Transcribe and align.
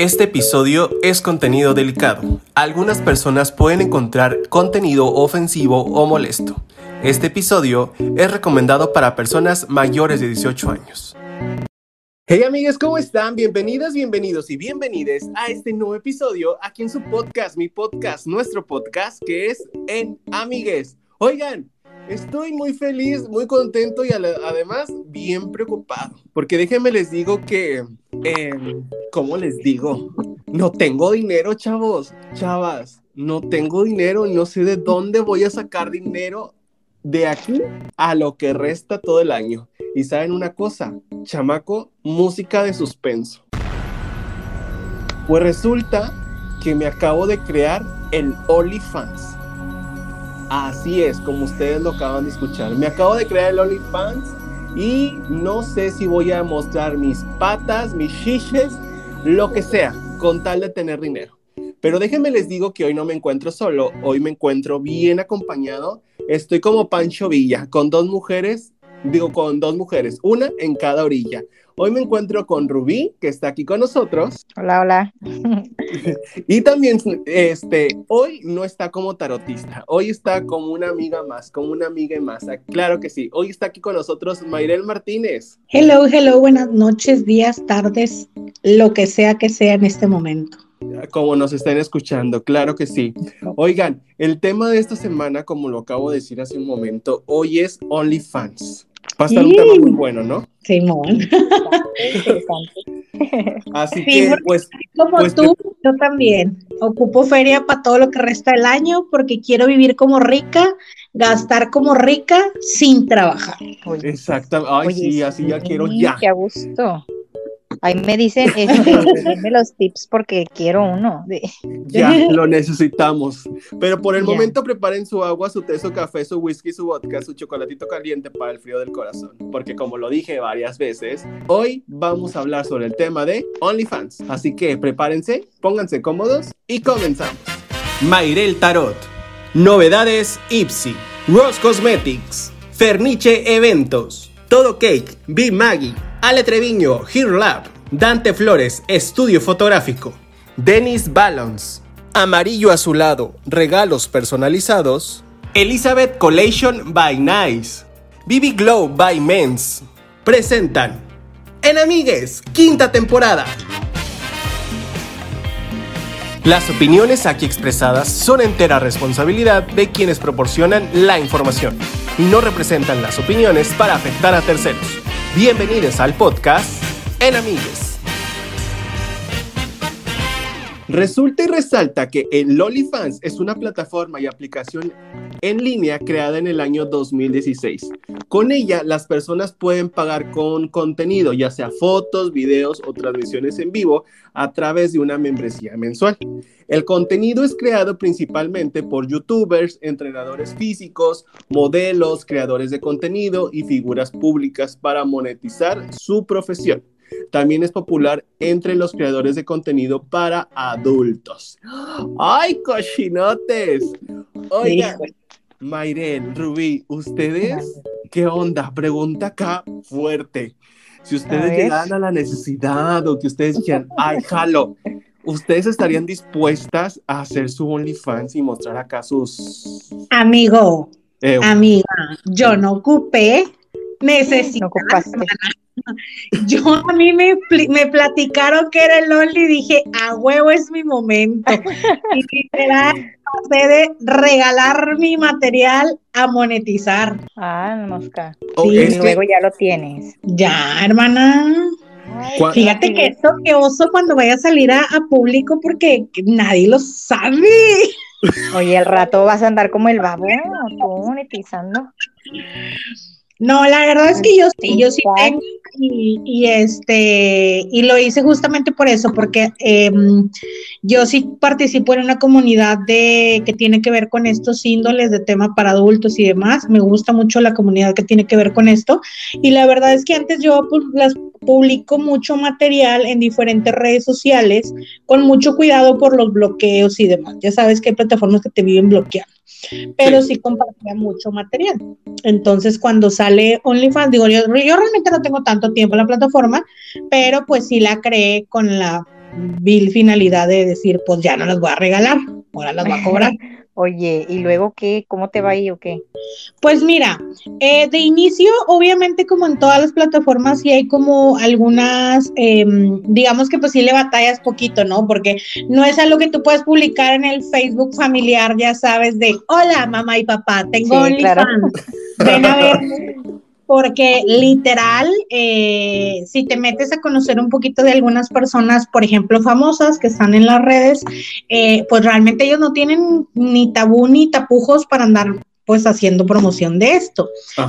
Este 0.00 0.24
episodio 0.24 0.88
es 1.02 1.20
contenido 1.20 1.74
delicado. 1.74 2.40
Algunas 2.54 3.02
personas 3.02 3.52
pueden 3.52 3.82
encontrar 3.82 4.48
contenido 4.48 5.06
ofensivo 5.06 5.82
o 5.82 6.06
molesto. 6.06 6.56
Este 7.02 7.26
episodio 7.26 7.92
es 8.16 8.30
recomendado 8.30 8.94
para 8.94 9.14
personas 9.14 9.68
mayores 9.68 10.20
de 10.20 10.28
18 10.28 10.70
años. 10.70 11.14
Hey 12.26 12.44
amigas, 12.44 12.78
¿cómo 12.78 12.96
están? 12.96 13.36
Bienvenidas, 13.36 13.92
bienvenidos 13.92 14.48
y 14.48 14.56
bienvenides 14.56 15.28
a 15.34 15.48
este 15.48 15.74
nuevo 15.74 15.94
episodio 15.94 16.56
aquí 16.62 16.80
en 16.80 16.88
su 16.88 17.02
podcast, 17.02 17.58
mi 17.58 17.68
podcast, 17.68 18.26
nuestro 18.26 18.64
podcast 18.64 19.22
que 19.26 19.48
es 19.48 19.68
En 19.86 20.18
Amigues. 20.32 20.96
Oigan, 21.18 21.70
Estoy 22.10 22.52
muy 22.52 22.74
feliz, 22.74 23.28
muy 23.28 23.46
contento 23.46 24.04
y 24.04 24.10
además 24.10 24.92
bien 25.06 25.52
preocupado, 25.52 26.16
porque 26.32 26.58
déjenme 26.58 26.90
les 26.90 27.12
digo 27.12 27.40
que, 27.40 27.84
eh, 28.24 28.50
¿cómo 29.12 29.36
les 29.36 29.58
digo? 29.58 30.12
No 30.48 30.72
tengo 30.72 31.12
dinero, 31.12 31.54
chavos, 31.54 32.12
chavas, 32.34 33.00
no 33.14 33.40
tengo 33.40 33.84
dinero 33.84 34.26
y 34.26 34.34
no 34.34 34.44
sé 34.44 34.64
de 34.64 34.76
dónde 34.76 35.20
voy 35.20 35.44
a 35.44 35.50
sacar 35.50 35.92
dinero 35.92 36.52
de 37.04 37.28
aquí 37.28 37.62
a 37.96 38.16
lo 38.16 38.36
que 38.36 38.54
resta 38.54 38.98
todo 38.98 39.20
el 39.20 39.30
año. 39.30 39.68
Y 39.94 40.02
saben 40.02 40.32
una 40.32 40.52
cosa, 40.52 40.92
chamaco, 41.22 41.92
música 42.02 42.64
de 42.64 42.74
suspenso. 42.74 43.44
Pues 45.28 45.44
resulta 45.44 46.12
que 46.60 46.74
me 46.74 46.86
acabo 46.86 47.28
de 47.28 47.38
crear 47.38 47.84
el 48.10 48.34
OnlyFans. 48.48 49.39
Así 50.50 51.04
es, 51.04 51.20
como 51.20 51.44
ustedes 51.44 51.80
lo 51.80 51.90
acaban 51.90 52.24
de 52.24 52.30
escuchar. 52.30 52.74
Me 52.74 52.88
acabo 52.88 53.14
de 53.14 53.24
crear 53.24 53.52
el 53.52 53.60
OnlyFans 53.60 54.34
y 54.74 55.12
no 55.28 55.62
sé 55.62 55.92
si 55.92 56.08
voy 56.08 56.32
a 56.32 56.42
mostrar 56.42 56.98
mis 56.98 57.24
patas, 57.38 57.94
mis 57.94 58.12
chiches, 58.24 58.76
lo 59.24 59.52
que 59.52 59.62
sea, 59.62 59.94
con 60.18 60.42
tal 60.42 60.58
de 60.58 60.68
tener 60.68 61.00
dinero. 61.00 61.38
Pero 61.80 62.00
déjenme 62.00 62.32
les 62.32 62.48
digo 62.48 62.74
que 62.74 62.84
hoy 62.84 62.94
no 62.94 63.04
me 63.04 63.14
encuentro 63.14 63.52
solo, 63.52 63.92
hoy 64.02 64.18
me 64.18 64.30
encuentro 64.30 64.80
bien 64.80 65.20
acompañado. 65.20 66.02
Estoy 66.28 66.58
como 66.58 66.88
Pancho 66.88 67.28
Villa, 67.28 67.68
con 67.70 67.88
dos 67.88 68.06
mujeres, 68.06 68.72
digo 69.04 69.32
con 69.32 69.60
dos 69.60 69.76
mujeres, 69.76 70.18
una 70.22 70.50
en 70.58 70.74
cada 70.74 71.04
orilla. 71.04 71.42
Hoy 71.76 71.90
me 71.90 72.00
encuentro 72.00 72.44
con 72.46 72.68
Rubí, 72.68 73.14
que 73.20 73.28
está 73.28 73.48
aquí 73.48 73.64
con 73.64 73.80
nosotros. 73.80 74.44
Hola, 74.56 74.80
hola. 74.80 75.14
y 76.46 76.60
también, 76.60 76.98
este, 77.24 77.88
hoy 78.08 78.40
no 78.44 78.64
está 78.64 78.90
como 78.90 79.16
tarotista, 79.16 79.82
hoy 79.86 80.10
está 80.10 80.44
como 80.44 80.72
una 80.72 80.90
amiga 80.90 81.22
más, 81.22 81.50
como 81.50 81.72
una 81.72 81.86
amiga 81.86 82.20
más. 82.20 82.46
Ah, 82.48 82.58
claro 82.58 83.00
que 83.00 83.08
sí. 83.08 83.30
Hoy 83.32 83.48
está 83.48 83.66
aquí 83.66 83.80
con 83.80 83.94
nosotros 83.94 84.42
Mayrel 84.42 84.82
Martínez. 84.82 85.58
Hello, 85.68 86.06
hello, 86.06 86.38
buenas 86.38 86.70
noches, 86.70 87.24
días, 87.24 87.64
tardes, 87.66 88.28
lo 88.62 88.92
que 88.92 89.06
sea 89.06 89.36
que 89.36 89.48
sea 89.48 89.74
en 89.74 89.84
este 89.84 90.06
momento 90.06 90.58
como 91.10 91.36
nos 91.36 91.52
estén 91.52 91.78
escuchando, 91.78 92.42
claro 92.42 92.74
que 92.74 92.86
sí. 92.86 93.14
Oigan, 93.56 94.02
el 94.18 94.40
tema 94.40 94.70
de 94.70 94.78
esta 94.78 94.96
semana, 94.96 95.44
como 95.44 95.68
lo 95.68 95.80
acabo 95.80 96.10
de 96.10 96.16
decir 96.16 96.40
hace 96.40 96.56
un 96.56 96.66
momento, 96.66 97.22
hoy 97.26 97.60
es 97.60 97.78
OnlyFans. 97.88 98.86
Va 99.20 99.26
a 99.26 99.28
estar 99.28 99.44
un 99.44 99.52
tema 99.52 99.74
muy 99.74 99.90
bueno, 99.90 100.22
¿no? 100.22 100.46
Simón. 100.62 101.20
Así 103.74 104.04
que, 104.04 104.34
pues. 104.44 104.68
Como 104.96 105.18
pues, 105.18 105.34
tú, 105.34 105.56
yo 105.84 105.94
también. 105.98 106.58
Ocupo 106.80 107.24
feria 107.24 107.66
para 107.66 107.82
todo 107.82 107.98
lo 107.98 108.10
que 108.10 108.18
resta 108.18 108.52
del 108.52 108.64
año 108.66 109.06
porque 109.10 109.40
quiero 109.40 109.66
vivir 109.66 109.96
como 109.96 110.20
rica, 110.20 110.66
gastar 111.12 111.70
como 111.70 111.94
rica 111.94 112.40
sin 112.60 113.06
trabajar. 113.06 113.56
Exacto. 114.02 114.64
Ay, 114.68 114.94
sí, 114.94 115.22
así 115.22 115.46
ya 115.46 115.60
quiero 115.60 115.86
ya. 115.86 116.16
Qué 116.20 116.30
gusto. 116.32 117.04
Ahí 117.82 117.94
me 117.94 118.16
dicen, 118.16 118.50
este, 118.56 118.98
denme 119.24 119.50
los 119.50 119.74
tips 119.74 120.06
porque 120.08 120.46
quiero 120.54 120.84
uno. 120.84 121.24
Ya, 121.86 122.12
lo 122.30 122.46
necesitamos. 122.46 123.48
Pero 123.80 124.00
por 124.00 124.14
el 124.14 124.22
momento 124.22 124.62
preparen 124.62 125.06
su 125.06 125.24
agua, 125.24 125.50
su 125.50 125.62
té, 125.62 125.76
su 125.78 125.92
café, 125.92 126.24
su 126.24 126.38
whisky, 126.38 126.72
su 126.72 126.86
vodka, 126.86 127.20
su 127.20 127.32
chocolatito 127.32 127.88
caliente 127.88 128.30
para 128.30 128.52
el 128.52 128.60
frío 128.60 128.78
del 128.78 128.92
corazón. 128.92 129.36
Porque 129.50 129.74
como 129.74 129.96
lo 129.96 130.08
dije 130.08 130.38
varias 130.38 130.78
veces, 130.78 131.24
hoy 131.48 131.82
vamos 131.88 132.36
a 132.36 132.40
hablar 132.40 132.64
sobre 132.64 132.86
el 132.86 132.94
tema 132.94 133.26
de 133.26 133.44
OnlyFans. 133.60 134.20
Así 134.28 134.54
que 134.54 134.78
prepárense, 134.78 135.48
pónganse 135.60 136.00
cómodos 136.00 136.52
y 136.68 136.80
comenzamos. 136.80 137.36
Mairel 138.02 138.56
Tarot. 138.60 138.96
Novedades 139.54 140.38
Ipsy. 140.50 140.94
Rose 141.26 141.60
Cosmetics. 141.60 142.52
Ferniche 142.72 143.56
Eventos. 143.56 144.30
Todo 144.48 144.78
Cake. 144.78 145.16
Be 145.26 145.50
Maggie. 145.50 145.94
Ale 146.22 146.44
Treviño, 146.44 147.00
Here 147.08 147.30
Lab, 147.30 147.62
Dante 147.90 148.34
Flores, 148.34 148.82
Estudio 148.88 149.40
Fotográfico, 149.40 150.12
Dennis 150.56 151.10
Balance, 151.10 151.80
Amarillo 152.12 152.70
Azulado, 152.70 153.34
Regalos 153.46 154.06
Personalizados, 154.06 155.24
Elizabeth 155.54 156.18
Collation 156.18 156.92
by 156.92 157.18
Nice, 157.18 157.86
BB 158.26 158.54
Glow 158.54 158.86
by 158.86 159.18
Men's, 159.18 159.82
presentan 160.22 161.00
En 161.62 161.78
Amigues, 161.78 162.42
quinta 162.52 162.92
temporada. 162.92 163.46
Las 166.44 166.68
opiniones 166.68 167.24
aquí 167.24 167.46
expresadas 167.46 168.08
son 168.08 168.42
entera 168.42 168.78
responsabilidad 168.78 169.62
de 169.62 169.90
quienes 169.90 170.18
proporcionan 170.18 170.86
la 170.92 171.18
información 171.18 171.78
y 172.18 172.22
no 172.22 172.42
representan 172.42 173.00
las 173.00 173.18
opiniones 173.18 173.72
para 173.78 173.94
afectar 173.94 174.34
a 174.34 174.42
terceros. 174.42 175.00
Bienvenidos 175.34 176.00
al 176.00 176.12
podcast 176.14 176.82
En 177.20 177.36
Amigues. 177.36 177.89
Resulta 180.90 181.44
y 181.44 181.46
resalta 181.46 182.08
que 182.08 182.26
el 182.32 182.60
OnlyFans 182.60 183.20
es 183.22 183.38
una 183.38 183.54
plataforma 183.54 184.20
y 184.20 184.26
aplicación 184.26 184.92
en 185.40 185.62
línea 185.62 186.00
creada 186.00 186.38
en 186.38 186.48
el 186.48 186.58
año 186.58 186.84
2016. 186.84 187.90
Con 188.26 188.50
ella, 188.50 188.82
las 188.84 189.06
personas 189.06 189.52
pueden 189.52 189.88
pagar 189.88 190.32
con 190.32 190.66
contenido, 190.66 191.32
ya 191.32 191.52
sea 191.52 191.70
fotos, 191.70 192.32
videos 192.32 192.82
o 192.84 192.92
transmisiones 192.92 193.60
en 193.60 193.70
vivo, 193.70 194.04
a 194.34 194.52
través 194.52 194.92
de 194.92 194.98
una 194.98 195.16
membresía 195.16 195.76
mensual. 195.76 196.18
El 196.66 196.84
contenido 196.84 197.44
es 197.44 197.54
creado 197.56 197.96
principalmente 197.96 198.82
por 198.82 199.06
youtubers, 199.06 199.78
entrenadores 199.82 200.56
físicos, 200.56 201.24
modelos, 201.48 202.24
creadores 202.24 202.72
de 202.72 202.80
contenido 202.80 203.50
y 203.52 203.62
figuras 203.62 204.10
públicas 204.10 204.76
para 204.76 205.04
monetizar 205.04 205.94
su 205.94 206.26
profesión. 206.26 206.82
También 207.30 207.62
es 207.62 207.72
popular 207.72 208.24
entre 208.38 208.74
los 208.74 208.92
creadores 208.92 209.34
de 209.34 209.44
contenido 209.44 210.02
para 210.02 210.48
adultos. 210.54 211.58
¡Ay, 212.18 212.60
cochinotes! 212.62 213.92
Oigan, 214.50 214.98
Mayrel, 215.60 216.34
Rubí, 216.34 216.84
¿ustedes 216.88 217.80
qué 218.10 218.26
onda? 218.26 218.72
Pregunta 218.74 219.26
acá 219.26 219.62
fuerte. 219.84 220.54
Si 221.02 221.16
ustedes 221.16 221.56
llegan 221.56 221.92
a 221.92 221.98
la 221.98 222.10
necesidad 222.10 223.06
o 223.06 223.18
que 223.18 223.26
ustedes 223.26 223.58
dijeran, 223.58 223.88
ay, 223.96 224.22
jalo, 224.22 224.76
¿ustedes 225.24 225.66
estarían 225.66 226.06
dispuestas 226.06 227.00
a 227.06 227.22
hacer 227.22 227.48
su 227.48 227.70
OnlyFans 227.70 228.34
y 228.36 228.42
mostrar 228.42 228.76
acá 228.76 229.02
sus... 229.02 229.90
Amigo, 230.10 230.90
amiga, 231.42 231.84
yo 232.26 232.56
no 232.56 232.72
ocupé, 232.72 233.44
necesito... 234.00 234.66
No 234.66 234.70
yo 236.46 236.74
a 236.74 236.92
mí 236.92 237.12
me, 237.12 237.36
me, 237.68 237.86
platicaron 237.86 238.70
que 238.70 238.84
era 238.84 238.98
el 238.98 239.12
Only 239.12 239.40
y 239.40 239.46
dije, 239.46 239.82
a 240.00 240.14
huevo 240.14 240.50
es 240.50 240.70
mi 240.70 240.84
momento. 240.84 241.52
y 242.14 242.36
literal, 242.36 242.94
pasé 243.24 243.68
de 243.68 243.90
regalar 244.00 244.98
mi 244.98 245.16
material 245.16 245.98
a 246.12 246.26
monetizar. 246.26 247.18
Ah, 247.36 247.84
mosca. 247.88 248.36
Oh, 248.56 248.64
sí, 248.64 248.96
luego 248.98 249.22
ya 249.22 249.40
lo 249.40 249.50
tienes. 249.52 250.16
Ya, 250.22 250.84
hermana. 250.84 251.70
Fíjate 252.52 252.92
que 252.92 253.06
esto 253.06 253.36
que 253.44 253.54
oso 253.54 253.88
cuando 253.90 254.16
vaya 254.16 254.34
a 254.34 254.38
salir 254.38 254.70
a, 254.72 254.86
público 255.08 255.58
porque 255.62 256.06
nadie 256.24 256.68
lo 256.68 256.78
sabe. 256.78 257.38
Oye, 258.54 258.76
el 258.76 258.84
rato 258.84 259.24
vas 259.24 259.42
a 259.42 259.46
andar 259.46 259.70
como 259.70 259.88
el 259.88 260.00
babo, 260.00 260.26
tú 260.68 260.86
monetizando. 261.06 261.88
No, 263.38 263.66
la 263.66 263.86
verdad 263.86 264.10
es 264.10 264.20
que 264.20 264.36
yo 264.36 264.48
sí, 264.58 264.78
yo 264.78 264.90
sí 264.90 265.02
tengo 265.16 265.40
y, 265.78 266.46
este 266.46 267.66
y 267.70 267.82
lo 267.82 267.98
hice 267.98 268.22
justamente 268.22 268.72
por 268.72 268.88
eso, 268.88 269.12
porque 269.12 269.52
em, 269.58 270.28
yo 270.82 271.06
sí 271.06 271.28
participo 271.40 271.94
en 271.94 272.00
una 272.00 272.18
comunidad 272.18 272.78
de 272.86 273.42
que 273.44 273.52
tiene 273.52 273.82
que 273.82 273.90
ver 273.90 274.08
con 274.08 274.26
estos 274.26 274.64
índoles 274.64 275.10
de 275.10 275.20
tema 275.20 275.54
para 275.54 275.70
adultos 275.70 276.18
y 276.18 276.24
demás. 276.24 276.68
Me 276.68 276.80
gusta 276.80 277.12
mucho 277.12 277.40
la 277.40 277.54
comunidad 277.54 277.94
que 277.94 278.04
tiene 278.04 278.26
que 278.26 278.36
ver 278.36 278.52
con 278.52 278.68
esto 278.68 279.00
y 279.42 279.50
la 279.50 279.66
verdad 279.66 279.94
es 279.94 280.04
que 280.04 280.14
antes 280.14 280.40
yo 280.42 280.66
pues, 280.68 280.84
las 280.92 281.14
publico 281.40 281.98
mucho 281.98 282.36
material 282.36 283.06
en 283.06 283.18
diferentes 283.18 283.74
redes 283.74 284.04
sociales 284.04 284.74
con 285.06 285.22
mucho 285.22 285.56
cuidado 285.56 285.98
por 285.98 286.16
los 286.16 286.32
bloqueos 286.32 287.00
y 287.00 287.08
demás. 287.08 287.36
Ya 287.40 287.50
sabes 287.52 287.80
que 287.80 287.90
hay 287.90 287.94
plataformas 287.94 288.42
que 288.42 288.50
te 288.50 288.62
viven 288.62 288.88
bloqueando 288.88 289.39
pero 289.96 290.22
sí. 290.22 290.36
compartía 290.36 290.94
mucho 290.94 291.30
material. 291.30 291.96
Entonces, 292.24 292.78
cuando 292.78 293.10
sale 293.10 293.60
OnlyFans, 293.64 294.10
digo, 294.10 294.28
yo, 294.28 294.40
yo 294.40 294.76
realmente 294.76 295.10
no 295.10 295.22
tengo 295.22 295.42
tanto 295.42 295.72
tiempo 295.72 295.94
en 295.94 295.98
la 295.98 296.06
plataforma, 296.06 296.64
pero 297.10 297.44
pues 297.46 297.68
sí 297.68 297.80
la 297.80 298.00
creé 298.00 298.46
con 298.48 298.78
la 298.78 299.06
vil 299.60 299.90
finalidad 299.90 300.48
de 300.48 300.66
decir, 300.66 301.00
pues 301.06 301.20
ya 301.20 301.36
no 301.36 301.46
las 301.46 301.60
voy 301.60 301.70
a 301.70 301.76
regalar, 301.76 302.18
ahora 302.52 302.72
las 302.72 302.84
voy 302.84 302.98
a 302.98 303.04
cobrar. 303.04 303.32
Oye, 303.82 304.26
¿y 304.28 304.40
luego 304.40 304.74
qué? 304.76 305.06
¿Cómo 305.08 305.30
te 305.30 305.40
va 305.40 305.52
ahí 305.52 305.70
o 305.70 305.78
qué? 305.78 306.02
Pues 306.60 306.82
mira, 306.82 307.18
eh, 307.60 307.88
de 307.88 307.96
inicio, 307.96 308.50
obviamente 308.66 309.24
como 309.24 309.46
en 309.46 309.58
todas 309.58 309.80
las 309.80 309.92
plataformas, 309.92 310.60
sí 310.60 310.70
hay 310.70 310.86
como 310.86 311.38
algunas, 311.38 312.30
em, 312.36 313.00
digamos 313.04 313.48
que 313.48 313.58
pues 313.58 313.72
sí 313.72 313.80
le 313.80 313.94
batallas 313.94 314.38
poquito, 314.40 314.84
¿no? 314.84 315.06
Porque 315.06 315.38
no 315.70 315.82
es 315.82 315.98
algo 315.98 316.18
que 316.18 316.28
tú 316.28 316.42
puedes 316.42 316.62
publicar 316.62 317.14
en 317.14 317.24
el 317.24 317.42
Facebook 317.42 317.94
familiar, 317.94 318.54
ya 318.58 318.74
sabes, 318.74 319.18
de, 319.18 319.34
hola 319.48 319.86
mamá 319.86 320.18
y 320.18 320.24
papá, 320.24 320.66
tengo 320.70 321.06
sí, 321.06 321.14
OnlyFans, 321.14 321.72
ven 322.18 322.44
a 322.44 322.56
ver 322.56 322.80
porque 323.70 324.24
literal, 324.26 325.08
eh, 325.30 326.24
si 326.26 326.44
te 326.44 326.56
metes 326.56 326.92
a 326.92 327.00
conocer 327.00 327.38
un 327.38 327.48
poquito 327.48 327.84
de 327.84 327.92
algunas 327.92 328.28
personas, 328.28 328.88
por 328.88 329.04
ejemplo, 329.04 329.40
famosas 329.42 330.00
que 330.00 330.08
están 330.08 330.34
en 330.34 330.44
las 330.44 330.60
redes, 330.60 331.04
eh, 331.48 331.86
pues 331.88 332.04
realmente 332.04 332.46
ellos 332.46 332.58
no 332.58 332.72
tienen 332.72 333.28
ni 333.34 333.72
tabú 333.72 334.08
ni 334.08 334.28
tapujos 334.28 334.86
para 334.86 335.04
andar 335.04 335.36
pues 335.70 335.86
haciendo 335.86 336.26
promoción 336.26 336.80
de 336.80 336.94
esto. 336.94 337.28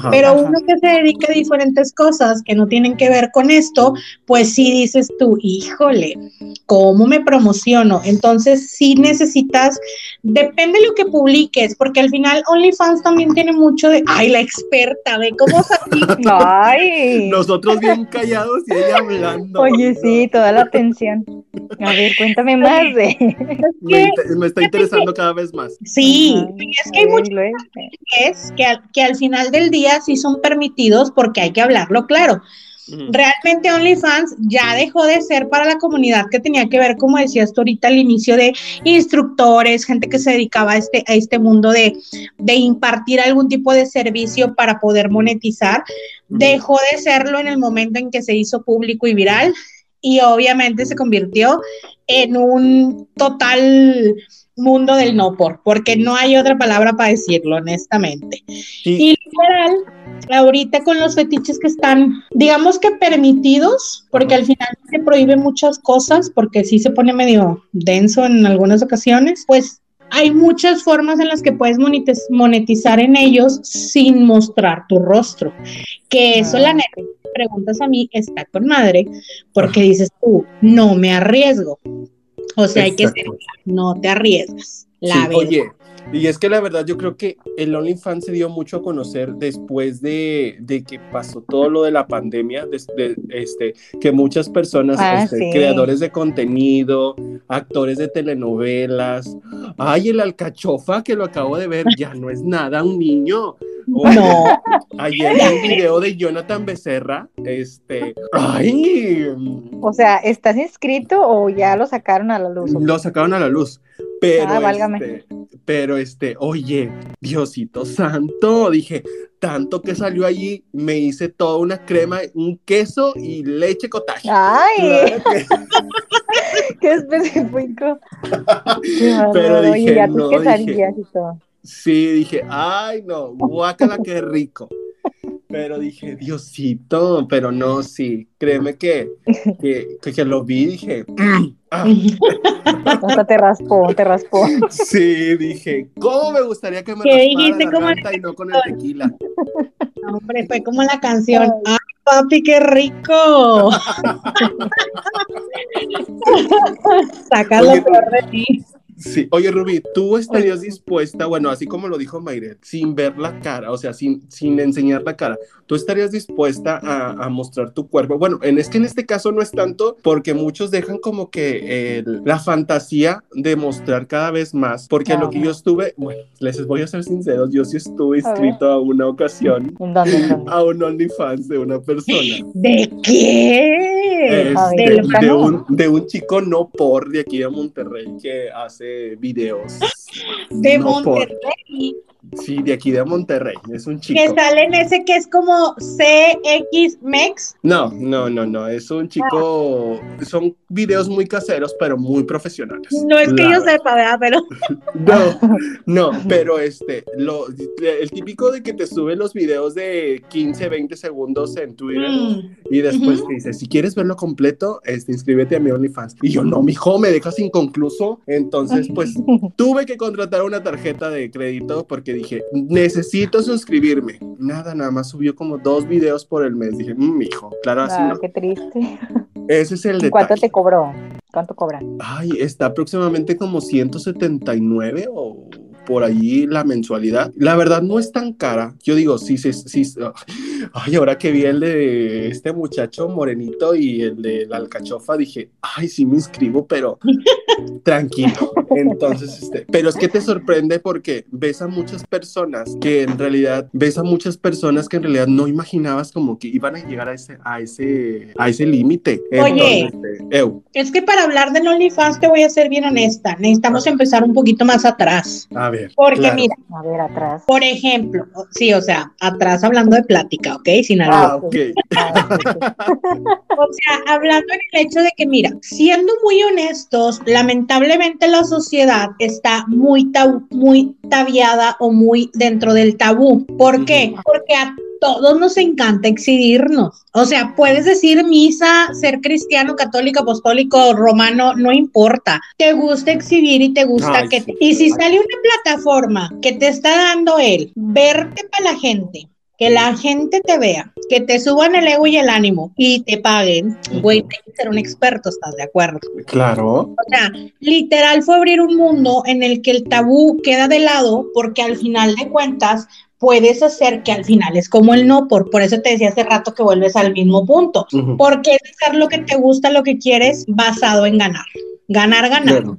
Pero 0.09 0.33
uno 0.33 0.57
que 0.65 0.75
se 0.79 0.87
dedica 0.87 1.27
a 1.29 1.35
diferentes 1.35 1.93
cosas 1.93 2.41
que 2.43 2.55
no 2.55 2.65
tienen 2.65 2.97
que 2.97 3.09
ver 3.09 3.29
con 3.31 3.51
esto, 3.51 3.93
pues 4.25 4.55
sí 4.55 4.71
dices 4.71 5.07
tú, 5.19 5.37
híjole, 5.39 6.17
¿cómo 6.65 7.05
me 7.05 7.21
promociono? 7.21 8.01
Entonces 8.03 8.71
sí 8.71 8.95
necesitas, 8.95 9.79
depende 10.23 10.79
de 10.79 10.87
lo 10.87 10.95
que 10.95 11.05
publiques, 11.05 11.75
porque 11.75 11.99
al 11.99 12.09
final 12.09 12.41
OnlyFans 12.47 13.03
también 13.03 13.35
tiene 13.35 13.51
mucho 13.53 13.87
de, 13.87 14.03
ay, 14.07 14.29
la 14.29 14.39
experta, 14.39 15.19
ve 15.19 15.29
cómo 15.37 15.63
Ay. 16.25 17.29
Nosotros 17.29 17.79
bien 17.81 18.05
callados 18.05 18.63
y 18.65 18.73
ella 18.73 18.97
hablando. 18.97 19.61
Oye, 19.61 19.93
sí, 20.01 20.27
toda 20.31 20.51
la 20.51 20.61
atención. 20.61 21.23
A 21.79 21.91
ver, 21.91 22.13
cuéntame 22.17 22.57
más 22.57 22.95
de... 22.95 23.15
Me, 23.81 24.47
está 24.47 24.63
interesando 24.63 25.13
cada 25.13 25.33
vez 25.33 25.53
más. 25.53 25.77
Sí, 25.85 26.43
es 26.83 26.91
que 26.91 26.99
hay 27.01 27.05
mucho 27.05 27.31
es 28.19 28.51
que 28.55 28.65
al, 28.65 28.81
que 28.91 29.03
al 29.03 29.15
final 29.15 29.51
del 29.51 29.69
día 29.69 30.01
sí 30.01 30.17
son 30.17 30.41
permitidos 30.41 31.11
porque 31.11 31.41
hay 31.41 31.51
que 31.51 31.61
hablarlo 31.61 32.05
claro. 32.07 32.41
Realmente 32.87 33.71
OnlyFans 33.71 34.35
ya 34.39 34.75
dejó 34.75 35.05
de 35.05 35.21
ser 35.21 35.47
para 35.49 35.65
la 35.65 35.77
comunidad 35.77 36.25
que 36.29 36.39
tenía 36.39 36.67
que 36.67 36.79
ver, 36.79 36.97
como 36.97 37.17
decías 37.17 37.53
tú 37.53 37.61
ahorita 37.61 37.87
al 37.87 37.97
inicio, 37.97 38.35
de 38.35 38.53
instructores, 38.83 39.85
gente 39.85 40.09
que 40.09 40.19
se 40.19 40.31
dedicaba 40.31 40.73
a 40.73 40.77
este, 40.77 41.03
a 41.07 41.13
este 41.13 41.39
mundo 41.39 41.71
de, 41.71 41.95
de 42.37 42.55
impartir 42.55 43.21
algún 43.21 43.47
tipo 43.47 43.71
de 43.73 43.85
servicio 43.85 44.55
para 44.55 44.79
poder 44.79 45.09
monetizar. 45.09 45.83
Dejó 46.27 46.79
de 46.91 46.97
serlo 46.97 47.39
en 47.39 47.47
el 47.47 47.57
momento 47.57 47.99
en 47.99 48.11
que 48.11 48.21
se 48.21 48.35
hizo 48.35 48.63
público 48.63 49.07
y 49.07 49.13
viral 49.13 49.53
y 50.01 50.19
obviamente 50.21 50.85
se 50.85 50.95
convirtió 50.95 51.61
en 52.07 52.35
un 52.35 53.07
total 53.15 54.15
mundo 54.55 54.95
del 54.95 55.15
no 55.15 55.35
por, 55.35 55.61
porque 55.63 55.95
no 55.95 56.15
hay 56.15 56.35
otra 56.35 56.57
palabra 56.57 56.93
para 56.93 57.09
decirlo, 57.09 57.57
honestamente. 57.57 58.43
Y 58.47 59.17
literal, 59.25 59.75
ahorita 60.31 60.83
con 60.83 60.99
los 60.99 61.15
fetiches 61.15 61.59
que 61.59 61.67
están, 61.67 62.23
digamos 62.31 62.79
que 62.79 62.91
permitidos, 62.91 64.05
porque 64.11 64.35
al 64.35 64.45
final 64.45 64.67
se 64.89 64.99
prohíben 64.99 65.39
muchas 65.39 65.79
cosas, 65.79 66.29
porque 66.29 66.63
sí 66.63 66.79
se 66.79 66.91
pone 66.91 67.13
medio 67.13 67.63
denso 67.71 68.25
en 68.25 68.45
algunas 68.45 68.83
ocasiones, 68.83 69.43
pues 69.47 69.81
hay 70.11 70.31
muchas 70.31 70.83
formas 70.83 71.19
en 71.19 71.29
las 71.29 71.41
que 71.41 71.53
puedes 71.53 71.77
monetizar 72.29 72.99
en 72.99 73.15
ellos 73.15 73.61
sin 73.63 74.25
mostrar 74.25 74.85
tu 74.87 74.99
rostro. 74.99 75.53
Que 76.09 76.39
eso, 76.39 76.59
la 76.59 76.73
neta, 76.73 77.01
preguntas 77.33 77.79
a 77.79 77.87
mí, 77.87 78.09
está 78.11 78.45
con 78.45 78.67
madre, 78.67 79.05
porque 79.53 79.81
dices 79.81 80.09
tú, 80.21 80.45
no 80.61 80.95
me 80.95 81.13
arriesgo. 81.13 81.79
O 82.55 82.67
sea, 82.67 82.83
hay 82.83 82.95
que 82.95 83.07
ser, 83.07 83.25
no 83.65 83.99
te 83.99 84.09
arriesgas. 84.09 84.87
La 84.99 85.27
sí, 85.27 85.35
Oye, 85.35 85.71
y 86.13 86.27
es 86.27 86.37
que 86.37 86.49
la 86.49 86.59
verdad 86.59 86.85
yo 86.85 86.97
creo 86.97 87.15
que 87.15 87.37
el 87.57 87.73
OnlyFans 87.73 88.25
se 88.25 88.31
dio 88.31 88.49
mucho 88.49 88.77
a 88.77 88.81
conocer 88.81 89.33
después 89.35 90.01
de, 90.01 90.57
de 90.59 90.83
que 90.83 90.99
pasó 90.99 91.41
todo 91.41 91.69
lo 91.69 91.83
de 91.83 91.91
la 91.91 92.07
pandemia, 92.07 92.65
de, 92.65 93.15
este, 93.29 93.73
que 93.99 94.11
muchas 94.11 94.49
personas, 94.49 94.97
Ah, 94.99 95.23
este, 95.23 95.37
sí. 95.37 95.49
creadores 95.51 95.99
de 95.99 96.11
contenido, 96.11 97.15
actores 97.47 97.97
de 97.97 98.09
telenovelas, 98.09 99.37
ay, 99.77 100.09
el 100.09 100.19
alcachofa 100.19 101.03
que 101.03 101.15
lo 101.15 101.23
acabo 101.23 101.57
de 101.57 101.67
ver, 101.67 101.85
ya 101.97 102.13
no 102.13 102.29
es 102.29 102.41
nada 102.41 102.83
un 102.83 102.99
niño. 102.99 103.55
Oye, 103.93 104.15
No. 104.15 104.45
Ayer 104.99 105.33
vi 105.35 105.41
un 105.55 105.61
video 105.61 105.99
de 105.99 106.15
Jonathan 106.15 106.65
Becerra, 106.65 107.29
este, 107.45 108.13
ay, 108.33 109.25
O 109.81 109.93
sea, 109.93 110.17
¿estás 110.17 110.55
inscrito 110.57 111.21
o 111.21 111.49
ya 111.49 111.75
lo 111.75 111.85
sacaron 111.87 112.31
a 112.31 112.39
la 112.39 112.49
luz? 112.49 112.71
lo 112.71 112.99
sacaron 112.99 113.33
a 113.33 113.39
la 113.39 113.47
luz. 113.47 113.81
Pero, 114.19 114.45
Ah, 114.49 114.59
válgame. 114.59 114.97
este, 114.97 115.25
pero 115.65 115.97
este, 115.97 116.35
oye, 116.39 116.91
Diosito 117.19 117.85
Santo, 117.85 118.69
dije, 118.69 119.03
tanto 119.39 119.81
que 119.81 119.95
salió 119.95 120.25
allí, 120.27 120.63
me 120.71 120.97
hice 120.97 121.29
toda 121.29 121.57
una 121.57 121.85
crema, 121.85 122.19
un 122.35 122.59
queso 122.63 123.13
y 123.15 123.43
leche 123.43 123.89
cottage. 123.89 124.29
¡Ay! 124.31 124.77
Claro 124.79 125.23
que- 125.23 125.45
¡Qué 126.81 126.93
específico! 126.93 127.99
Pero 129.33 129.33
bárbaro. 129.33 129.59
Oye, 129.71 129.79
dije, 129.79 129.95
ya 129.95 130.07
no, 130.07 130.29
quesadillas 130.29 130.93
y 130.97 131.03
todo. 131.11 131.39
Sí, 131.63 132.11
dije, 132.13 132.43
ay, 132.49 133.03
no, 133.03 133.33
guácala, 133.33 133.97
qué 134.03 134.21
rico. 134.21 134.67
Pero 135.47 135.79
dije, 135.79 136.15
Diosito, 136.15 137.27
pero 137.27 137.51
no, 137.51 137.83
sí, 137.83 138.29
créeme 138.37 138.77
que, 138.77 139.11
que, 139.59 139.97
que, 140.01 140.13
que 140.13 140.25
lo 140.25 140.43
vi, 140.45 140.65
dije, 140.65 141.03
mm, 141.07 141.45
ah, 141.71 141.85
Hasta 142.85 143.25
te 143.25 143.37
raspó, 143.37 143.93
te 143.93 144.03
raspó. 144.03 144.45
sí, 144.69 145.35
dije, 145.35 145.89
¿cómo 145.99 146.31
me 146.31 146.41
gustaría 146.41 146.83
que 146.83 146.95
me 146.95 147.03
¿Qué 147.03 147.17
dijiste? 147.21 147.65
la 147.65 147.71
¿Cómo 147.71 147.85
garganta 147.87 148.15
y 148.15 148.19
no 148.21 148.33
con 148.33 148.53
el 148.55 148.61
tequila? 148.63 149.11
Hombre, 150.07 150.47
fue 150.47 150.63
como 150.63 150.81
la 150.83 150.99
canción. 150.99 151.51
¡Ay, 151.65 151.77
papi, 152.03 152.41
qué 152.43 152.59
rico! 152.59 153.71
Saca 157.29 157.61
lo 157.61 157.83
peor 157.83 158.09
de 158.11 158.23
ti. 158.31 158.65
Sí, 159.01 159.27
oye 159.31 159.51
Rubí, 159.51 159.81
¿tú 159.93 160.17
estarías 160.17 160.61
dispuesta, 160.61 161.25
bueno, 161.25 161.49
así 161.49 161.65
como 161.65 161.87
lo 161.87 161.97
dijo 161.97 162.21
Mayret, 162.21 162.59
sin 162.61 162.95
ver 162.95 163.17
la 163.17 163.39
cara, 163.39 163.71
o 163.71 163.77
sea, 163.77 163.93
sin, 163.93 164.29
sin 164.29 164.59
enseñar 164.59 165.01
la 165.03 165.15
cara, 165.15 165.37
¿tú 165.65 165.75
estarías 165.75 166.11
dispuesta 166.11 166.79
a, 166.81 167.11
a 167.11 167.29
mostrar 167.29 167.71
tu 167.71 167.87
cuerpo? 167.87 168.17
Bueno, 168.17 168.39
en, 168.43 168.59
es 168.59 168.69
que 168.69 168.77
en 168.77 168.85
este 168.85 169.05
caso 169.05 169.31
no 169.31 169.41
es 169.41 169.51
tanto 169.51 169.97
porque 170.03 170.33
muchos 170.33 170.69
dejan 170.69 170.99
como 170.99 171.29
que 171.29 172.03
la 172.23 172.39
fantasía 172.39 173.23
de 173.33 173.55
mostrar 173.55 174.07
cada 174.07 174.31
vez 174.31 174.53
más, 174.53 174.87
porque 174.87 175.17
lo 175.17 175.29
que 175.29 175.41
yo 175.41 175.51
estuve, 175.51 175.93
bueno, 175.97 176.21
les 176.39 176.65
voy 176.65 176.81
a 176.81 176.87
ser 176.87 177.03
sinceros, 177.03 177.51
yo 177.51 177.65
sí 177.65 177.77
estuve 177.77 178.19
inscrito 178.19 178.65
a 178.71 178.79
una 178.79 179.07
ocasión 179.07 179.73
a 180.47 180.63
un 180.63 180.83
OnlyFans 180.83 181.47
de 181.47 181.57
una 181.57 181.79
persona. 181.79 182.19
¿De 182.53 182.91
qué? 183.03 183.91
Este, 184.21 185.01
de, 185.19 185.31
un, 185.31 185.65
de 185.69 185.87
un 185.87 186.05
chico 186.05 186.41
no 186.41 186.69
por 186.69 187.09
de 187.09 187.21
aquí 187.21 187.39
de 187.39 187.49
Monterrey 187.49 188.05
que 188.21 188.49
hace 188.51 188.90
videos. 189.19 189.79
De 190.49 190.77
no 190.77 191.01
por. 191.03 191.27
Sí, 192.33 192.61
de 192.63 192.73
aquí 192.73 192.91
de 192.91 193.03
Monterrey. 193.03 193.55
Es 193.73 193.87
un 193.87 193.99
chico. 193.99 194.19
Que 194.19 194.29
sale 194.29 194.63
en 194.63 194.73
ese 194.73 195.03
que 195.05 195.15
es 195.15 195.27
como 195.27 195.75
CX 195.75 197.01
Mex. 197.01 197.55
No, 197.63 197.91
no, 197.93 198.29
no, 198.29 198.45
no. 198.45 198.67
Es 198.67 198.89
un 198.91 199.07
chico. 199.09 199.99
Son 200.27 200.55
videos 200.69 201.09
muy 201.09 201.25
caseros, 201.27 201.75
pero 201.79 201.97
muy 201.97 202.23
profesionales. 202.23 202.87
No 203.05 203.17
es 203.17 203.33
que 203.33 203.43
yo 203.43 203.61
sepa, 203.61 203.95
¿verdad? 203.95 204.17
Pero 204.19 204.41
No, 204.95 205.39
no, 205.85 206.11
pero 206.27 206.59
este, 206.59 207.03
lo, 207.17 207.45
el 207.47 208.09
típico 208.11 208.51
de 208.51 208.61
que 208.63 208.73
te 208.73 208.87
sube 208.87 209.15
los 209.15 209.33
videos 209.33 209.75
de 209.75 210.23
15, 210.29 210.69
20 210.69 210.95
segundos 210.95 211.55
en 211.57 211.75
Twitter 211.75 212.01
Mm. 212.11 212.57
y 212.71 212.79
después 212.81 213.19
Ujú. 213.19 213.27
te 213.27 213.33
dice, 213.35 213.53
si 213.53 213.67
quieres 213.67 213.95
verlo 213.95 214.15
completo, 214.15 214.81
este, 214.85 215.11
inscríbete 215.11 215.55
a 215.55 215.59
mi 215.59 215.71
OnlyFans. 215.71 216.15
Y 216.21 216.29
yo, 216.29 216.43
no, 216.43 216.61
mijo, 216.61 216.97
me 216.99 217.09
dejas 217.09 217.37
inconcluso. 217.39 218.19
Entonces, 218.27 218.87
pues, 218.93 219.13
tuve 219.55 219.85
que 219.85 219.97
contratar 219.97 220.43
una 220.43 220.63
tarjeta 220.63 221.09
de 221.09 221.29
crédito 221.31 221.85
porque 221.87 222.13
dije, 222.21 222.43
necesito 222.53 223.41
suscribirme. 223.43 224.19
Nada, 224.37 224.73
nada 224.75 224.91
más 224.91 225.09
subió 225.09 225.35
como 225.35 225.57
dos 225.57 225.87
videos 225.87 226.25
por 226.25 226.45
el 226.45 226.55
mes. 226.55 226.77
Dije, 226.77 226.93
mmm, 226.93 227.17
mijo, 227.17 227.51
claro, 227.63 227.83
así 227.83 227.95
Ah, 227.97 228.09
no. 228.13 228.19
qué 228.19 228.29
triste. 228.29 228.99
Ese 229.47 229.75
es 229.75 229.85
el 229.85 230.03
¿Y 230.05 230.09
¿Cuánto 230.09 230.33
detalle. 230.35 230.47
te 230.47 230.51
cobró? 230.51 230.93
¿Cuánto 231.33 231.55
cobran? 231.55 231.97
Ay, 231.99 232.31
está 232.39 232.67
aproximadamente 232.67 233.35
como 233.37 233.61
179 233.61 235.07
o 235.13 235.49
por 235.85 236.03
allí 236.03 236.47
la 236.47 236.63
mensualidad. 236.63 237.31
La 237.35 237.55
verdad 237.55 237.81
no 237.81 237.99
es 237.99 238.11
tan 238.11 238.33
cara. 238.33 238.75
Yo 238.83 238.95
digo, 238.95 239.17
sí, 239.17 239.37
sí, 239.37 239.53
sí. 239.53 239.83
Ay, 240.73 240.95
ahora 240.95 241.17
que 241.17 241.31
vi 241.31 241.43
el 241.43 241.59
de 241.59 242.27
este 242.27 242.53
muchacho 242.53 243.09
morenito 243.09 243.75
y 243.75 244.01
el 244.01 244.21
de 244.21 244.45
la 244.47 244.57
alcachofa, 244.57 245.17
dije, 245.17 245.49
ay, 245.61 245.87
sí 245.87 246.05
me 246.05 246.15
inscribo, 246.15 246.65
pero 246.65 246.99
Tranquilo. 247.83 248.53
Entonces, 248.75 249.41
este, 249.41 249.65
pero 249.69 249.89
es 249.89 249.95
que 249.95 250.07
te 250.07 250.21
sorprende 250.21 250.79
porque 250.79 251.25
ves 251.31 251.61
a 251.61 251.67
muchas 251.67 252.05
personas 252.05 252.75
que 252.79 253.03
en 253.03 253.17
realidad, 253.17 253.67
ves 253.73 253.97
a 253.97 254.03
muchas 254.03 254.37
personas 254.37 254.87
que 254.87 254.97
en 254.97 255.03
realidad 255.03 255.27
no 255.27 255.47
imaginabas 255.47 256.11
como 256.11 256.39
que 256.39 256.47
iban 256.47 256.75
a 256.75 256.85
llegar 256.85 257.09
a 257.09 257.13
ese, 257.13 257.37
a 257.43 257.59
ese, 257.59 258.33
a 258.37 258.49
ese 258.49 258.65
límite. 258.65 259.21
Oye, 259.41 259.85
este, 259.85 260.53
es 260.73 260.91
que 260.91 261.01
para 261.01 261.23
hablar 261.23 261.51
de 261.51 261.67
OnlyFans 261.67 262.19
te 262.19 262.27
voy 262.27 262.43
a 262.43 262.49
ser 262.49 262.69
bien 262.69 262.85
honesta. 262.85 263.35
Necesitamos 263.39 263.85
empezar 263.87 264.23
un 264.23 264.33
poquito 264.33 264.63
más 264.63 264.85
atrás. 264.85 265.47
A 265.53 265.69
ver. 265.69 265.80
Porque 265.95 266.31
mira, 266.31 266.55
a 266.73 266.81
ver, 266.83 267.01
atrás. 267.01 267.43
Por 267.47 267.63
ejemplo, 267.63 268.25
sí, 268.51 268.73
o 268.73 268.81
sea, 268.81 269.11
atrás 269.19 269.63
hablando 269.63 269.95
de 269.95 270.03
plática, 270.03 270.55
¿ok? 270.55 270.69
Sin 270.83 271.01
ah, 271.01 271.37
ok. 271.37 271.55
Ah, 271.93 272.27
o 273.57 273.67
sea, 273.73 274.13
hablando 274.13 274.53
en 274.53 274.59
el 274.71 274.85
hecho 274.85 275.01
de 275.01 275.11
que, 275.17 275.27
mira, 275.27 275.51
siendo 275.61 276.13
muy 276.23 276.41
honestos, 276.43 277.21
lamentablemente 277.25 278.27
la 278.27 278.43
sociedad 278.43 279.09
está 279.19 279.65
muy, 279.67 280.09
muy 280.49 280.95
tabiada 281.09 281.75
o 281.79 281.91
muy 281.91 282.31
dentro 282.33 282.73
del 282.73 282.95
tabú. 282.97 283.45
¿Por 283.57 283.85
qué? 283.85 284.15
Porque 284.23 284.55
a 284.55 284.73
todos 285.01 285.39
nos 285.39 285.57
encanta 285.57 286.07
exhibirnos. 286.07 287.03
O 287.13 287.25
sea, 287.25 287.55
puedes 287.55 287.85
decir 287.85 288.23
misa, 288.23 288.93
ser 288.93 289.19
cristiano, 289.19 289.75
católico, 289.75 290.21
apostólico, 290.21 290.93
romano, 290.93 291.55
no 291.55 291.71
importa. 291.73 292.39
Te 292.57 292.73
gusta 292.73 293.11
exhibir 293.11 293.63
y 293.63 293.73
te 293.73 293.83
gusta 293.83 294.27
que... 294.29 294.45
Y 294.59 294.75
si 294.75 294.91
sale 294.91 295.19
una 295.19 295.63
plataforma 295.63 296.31
que 296.41 296.53
te 296.53 296.67
está 296.67 296.95
dando 296.95 297.39
él, 297.39 297.71
verte 297.75 298.47
para 298.51 298.73
la 298.73 298.79
gente, 298.79 299.27
que 299.57 299.71
la 299.71 299.97
gente 299.97 300.39
te 300.41 300.59
vea, 300.59 300.93
que 301.09 301.19
te 301.19 301.39
suban 301.39 301.75
el 301.75 301.87
ego 301.87 302.05
y 302.05 302.17
el 302.17 302.29
ánimo 302.29 302.71
y 302.77 303.01
te 303.01 303.17
paguen, 303.17 303.77
güey, 304.01 304.21
tienes 304.21 304.45
que 304.45 304.51
ser 304.55 304.69
un 304.69 304.77
experto, 304.77 305.29
¿estás 305.29 305.55
de 305.55 305.63
acuerdo? 305.63 305.99
Claro. 306.27 306.73
O 306.73 306.95
sea, 307.09 307.31
literal 307.59 308.21
fue 308.21 308.35
abrir 308.35 308.61
un 308.61 308.77
mundo 308.77 309.23
en 309.25 309.41
el 309.41 309.63
que 309.63 309.71
el 309.71 309.83
tabú 309.83 310.39
queda 310.43 310.67
de 310.67 310.79
lado 310.79 311.25
porque 311.33 311.63
al 311.63 311.75
final 311.75 312.15
de 312.15 312.29
cuentas 312.29 312.87
puedes 313.21 313.61
hacer 313.61 314.01
que 314.01 314.11
al 314.11 314.25
final 314.25 314.57
es 314.57 314.67
como 314.67 314.95
el 314.95 315.05
no, 315.05 315.27
por, 315.27 315.51
por 315.51 315.61
eso 315.61 315.79
te 315.79 315.91
decía 315.91 316.09
hace 316.09 316.23
rato 316.23 316.55
que 316.55 316.63
vuelves 316.63 316.95
al 316.95 317.13
mismo 317.13 317.45
punto, 317.45 317.85
porque 318.17 318.55
es 318.55 318.61
hacer 318.81 318.95
lo 318.95 319.07
que 319.07 319.19
te 319.19 319.35
gusta, 319.35 319.69
lo 319.69 319.83
que 319.83 319.99
quieres, 319.99 320.43
basado 320.47 321.05
en 321.05 321.19
ganar. 321.19 321.45
Ganar, 321.93 322.29
ganar. 322.29 322.63
gana 322.63 322.77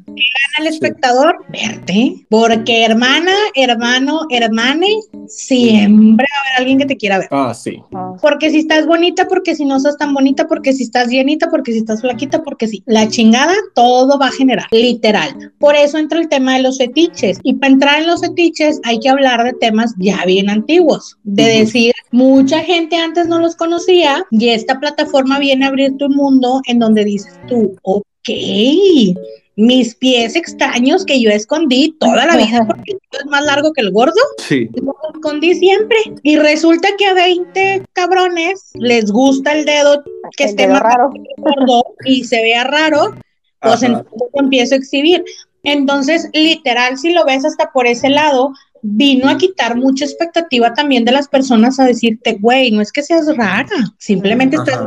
el 0.59 0.67
espectador? 0.69 1.45
Verte. 1.51 2.25
Porque 2.31 2.83
hermana, 2.83 3.33
hermano, 3.55 4.23
hermane, 4.31 4.89
siempre 5.27 6.27
va 6.33 6.39
a 6.39 6.41
haber 6.41 6.61
alguien 6.61 6.79
que 6.79 6.87
te 6.87 6.97
quiera 6.97 7.19
ver. 7.19 7.29
Ah, 7.31 7.53
sí. 7.53 7.83
Porque 8.23 8.51
si 8.51 8.61
estás 8.61 8.87
bonita, 8.87 9.29
porque 9.29 9.55
si 9.55 9.67
no 9.67 9.77
estás 9.77 9.99
tan 9.99 10.15
bonita, 10.15 10.49
porque 10.49 10.73
si 10.73 10.85
estás 10.85 11.09
llenita, 11.09 11.51
porque 11.51 11.73
si 11.73 11.79
estás 11.81 12.01
flaquita, 12.01 12.43
porque 12.43 12.67
si 12.69 12.83
la 12.87 13.07
chingada, 13.07 13.53
todo 13.75 14.19
va 14.19 14.29
a 14.29 14.33
generar, 14.33 14.69
literal. 14.71 15.53
Por 15.59 15.77
eso 15.77 15.99
entra 15.99 16.19
el 16.19 16.31
tema 16.31 16.55
de 16.55 16.63
los 16.63 16.79
fetiches. 16.79 17.39
Y 17.43 17.57
para 17.57 17.75
entrar 17.75 18.01
en 18.01 18.07
los 18.07 18.23
fetiches 18.23 18.81
hay 18.83 18.99
que 18.99 19.11
hablar 19.11 19.45
de 19.45 19.53
temas 19.53 19.95
ya 19.99 20.25
bien 20.25 20.49
antiguos. 20.49 21.19
De 21.23 21.45
decir, 21.45 21.93
mucha 22.13 22.61
gente 22.61 22.97
antes 22.97 23.29
no 23.29 23.41
los 23.41 23.57
conocía 23.57 24.25
y 24.31 24.49
esta 24.49 24.81
plataforma 24.81 25.39
viene 25.39 25.67
a 25.67 25.69
abrirte 25.69 26.07
un 26.07 26.17
mundo 26.17 26.63
en 26.67 26.79
donde 26.79 27.05
dices 27.05 27.39
tú, 27.47 27.77
ok 27.83 28.07
ok, 28.23 29.19
mis 29.57 29.95
pies 29.95 30.35
extraños 30.35 31.05
que 31.05 31.21
yo 31.21 31.31
escondí 31.31 31.95
toda 31.99 32.25
la 32.27 32.37
vida 32.37 32.65
porque 32.67 32.93
es 32.93 33.27
más 33.27 33.45
largo 33.45 33.73
que 33.73 33.83
el 33.83 33.91
gordo. 33.91 34.21
Sí. 34.39 34.71
Lo 34.75 34.95
escondí 35.13 35.55
siempre. 35.55 35.99
Y 36.23 36.37
resulta 36.37 36.89
que 36.97 37.07
a 37.07 37.15
20 37.15 37.83
cabrones 37.93 38.71
les 38.75 39.11
gusta 39.11 39.53
el 39.53 39.65
dedo 39.65 40.03
que 40.37 40.45
esté 40.45 40.69
más 40.69 40.81
raro 40.81 41.11
gordo 41.37 41.85
y 42.05 42.25
se 42.25 42.41
vea 42.41 42.65
raro, 42.65 43.15
pues 43.61 43.83
entonces 43.83 44.29
empiezo 44.35 44.75
a 44.75 44.79
exhibir. 44.79 45.25
Entonces, 45.65 46.29
literal, 46.33 46.99
si 46.99 47.13
lo 47.13 47.25
ves 47.25 47.45
hasta 47.45 47.71
por 47.73 47.87
ese 47.87 48.09
lado, 48.09 48.53
vino 48.83 49.29
a 49.29 49.39
quitar 49.39 49.77
mucha 49.77 50.05
expectativa 50.05 50.75
también 50.75 51.05
de 51.05 51.13
las 51.13 51.29
personas 51.29 51.79
a 51.79 51.85
decirte, 51.85 52.39
güey, 52.41 52.73
no 52.73 52.81
es 52.81 52.91
que 52.91 53.03
seas 53.03 53.37
rara, 53.37 53.69
simplemente 53.99 54.57
estás 54.57 54.81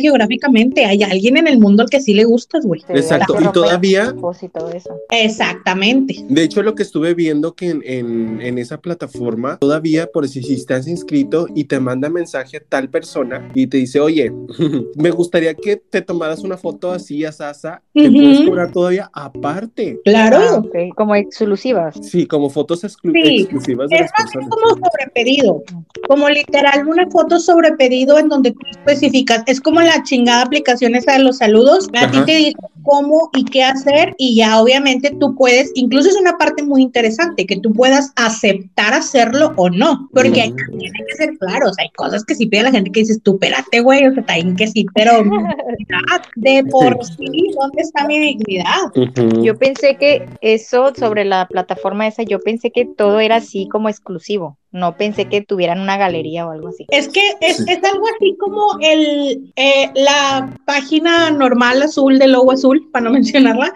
geográficamente, 0.00 0.84
hay 0.84 1.02
alguien 1.02 1.36
en 1.36 1.48
el 1.48 1.58
mundo 1.58 1.82
al 1.82 1.90
que 1.90 2.00
sí 2.00 2.14
le 2.14 2.24
gustas, 2.24 2.64
güey. 2.64 2.82
Exacto, 2.88 3.36
y 3.40 3.52
todavía... 3.52 4.14
Exactamente. 5.10 6.24
De 6.28 6.42
hecho, 6.42 6.62
lo 6.62 6.74
que 6.74 6.82
estuve 6.82 7.14
viendo 7.14 7.54
que 7.54 7.70
en, 7.70 8.40
en, 8.40 8.58
esa 8.58 8.80
plataforma, 8.80 9.58
todavía 9.58 10.06
por 10.06 10.28
si 10.28 10.40
estás 10.52 10.86
inscrito 10.86 11.46
y 11.54 11.64
te 11.64 11.80
manda 11.80 12.08
mensaje 12.08 12.58
a 12.58 12.62
tal 12.68 12.88
persona 12.88 13.50
y 13.54 13.66
te 13.66 13.78
dice, 13.78 14.00
oye, 14.00 14.32
me 14.96 15.10
gustaría 15.10 15.54
que 15.54 15.76
te 15.76 16.02
tomaras 16.02 16.40
una 16.40 16.56
foto 16.56 16.92
así 16.92 17.24
a 17.24 17.32
Sasa, 17.32 17.82
que 17.94 18.10
puedes 18.10 18.40
cobrar 18.42 18.72
todavía 18.72 19.10
aparte. 19.12 20.00
Claro. 20.04 20.38
Ah, 20.38 20.62
como 20.96 21.14
exclusivas. 21.14 21.96
Sí, 22.02 22.26
como 22.26 22.50
fotos 22.50 22.84
exclusivas 22.84 23.88
es 23.90 24.10
como 24.48 24.70
sobre 24.70 25.10
pedido, 25.14 25.62
como 26.08 26.28
literal 26.28 26.86
una 26.86 27.08
foto 27.10 27.38
sobre 27.38 27.72
pedido 27.72 28.18
en 28.18 28.28
donde 28.28 28.52
tú 28.52 28.60
especificas, 28.70 29.42
es 29.46 29.60
como 29.60 29.71
la 29.80 30.02
chingada 30.02 30.42
aplicación 30.42 30.94
esa 30.94 31.12
de 31.12 31.20
los 31.20 31.38
saludos, 31.38 31.88
a 31.94 32.10
ti 32.10 32.18
te 32.24 32.36
dice 32.36 32.56
cómo 32.82 33.30
y 33.32 33.44
qué 33.44 33.62
hacer 33.62 34.14
y 34.18 34.34
ya 34.36 34.60
obviamente 34.60 35.14
tú 35.18 35.34
puedes, 35.34 35.70
incluso 35.74 36.08
es 36.08 36.16
una 36.16 36.36
parte 36.36 36.62
muy 36.62 36.82
interesante, 36.82 37.46
que 37.46 37.60
tú 37.60 37.72
puedas 37.72 38.12
aceptar 38.16 38.94
hacerlo 38.94 39.52
o 39.56 39.70
no, 39.70 40.08
porque 40.12 40.42
hay, 40.42 40.52
tiene 40.52 40.98
que 41.08 41.16
ser 41.16 41.38
claro, 41.38 41.70
o 41.70 41.72
sea, 41.72 41.84
hay 41.84 41.90
cosas 41.90 42.24
que 42.24 42.34
si 42.34 42.46
pide 42.46 42.64
la 42.64 42.70
gente 42.70 42.90
que 42.90 43.00
dices, 43.00 43.20
tú, 43.22 43.34
espérate, 43.34 43.80
güey, 43.80 44.06
o 44.06 44.12
sea, 44.12 44.24
también 44.24 44.56
que 44.56 44.66
sí, 44.66 44.86
pero 44.94 45.22
de 46.36 46.64
por 46.64 47.04
sí, 47.04 47.50
¿dónde 47.58 47.82
está 47.82 48.06
mi 48.06 48.18
dignidad? 48.18 48.92
Yo 49.42 49.56
pensé 49.56 49.96
que 49.96 50.28
eso 50.40 50.92
sobre 50.94 51.24
la 51.24 51.46
plataforma 51.46 52.06
esa, 52.06 52.22
yo 52.22 52.40
pensé 52.40 52.70
que 52.70 52.84
todo 52.84 53.20
era 53.20 53.36
así 53.36 53.68
como 53.68 53.88
exclusivo. 53.88 54.58
No 54.72 54.96
pensé 54.96 55.26
que 55.26 55.42
tuvieran 55.42 55.80
una 55.80 55.98
galería 55.98 56.46
o 56.46 56.50
algo 56.50 56.68
así. 56.68 56.86
Es 56.88 57.08
que 57.08 57.20
es, 57.40 57.60
es 57.60 57.84
algo 57.84 58.06
así 58.16 58.36
como 58.38 58.78
el, 58.80 59.52
eh, 59.56 59.90
la 59.94 60.56
página 60.64 61.30
normal 61.30 61.82
azul 61.82 62.18
del 62.18 62.32
logo 62.32 62.52
azul, 62.52 62.88
para 62.90 63.04
no 63.04 63.10
mencionarla, 63.12 63.72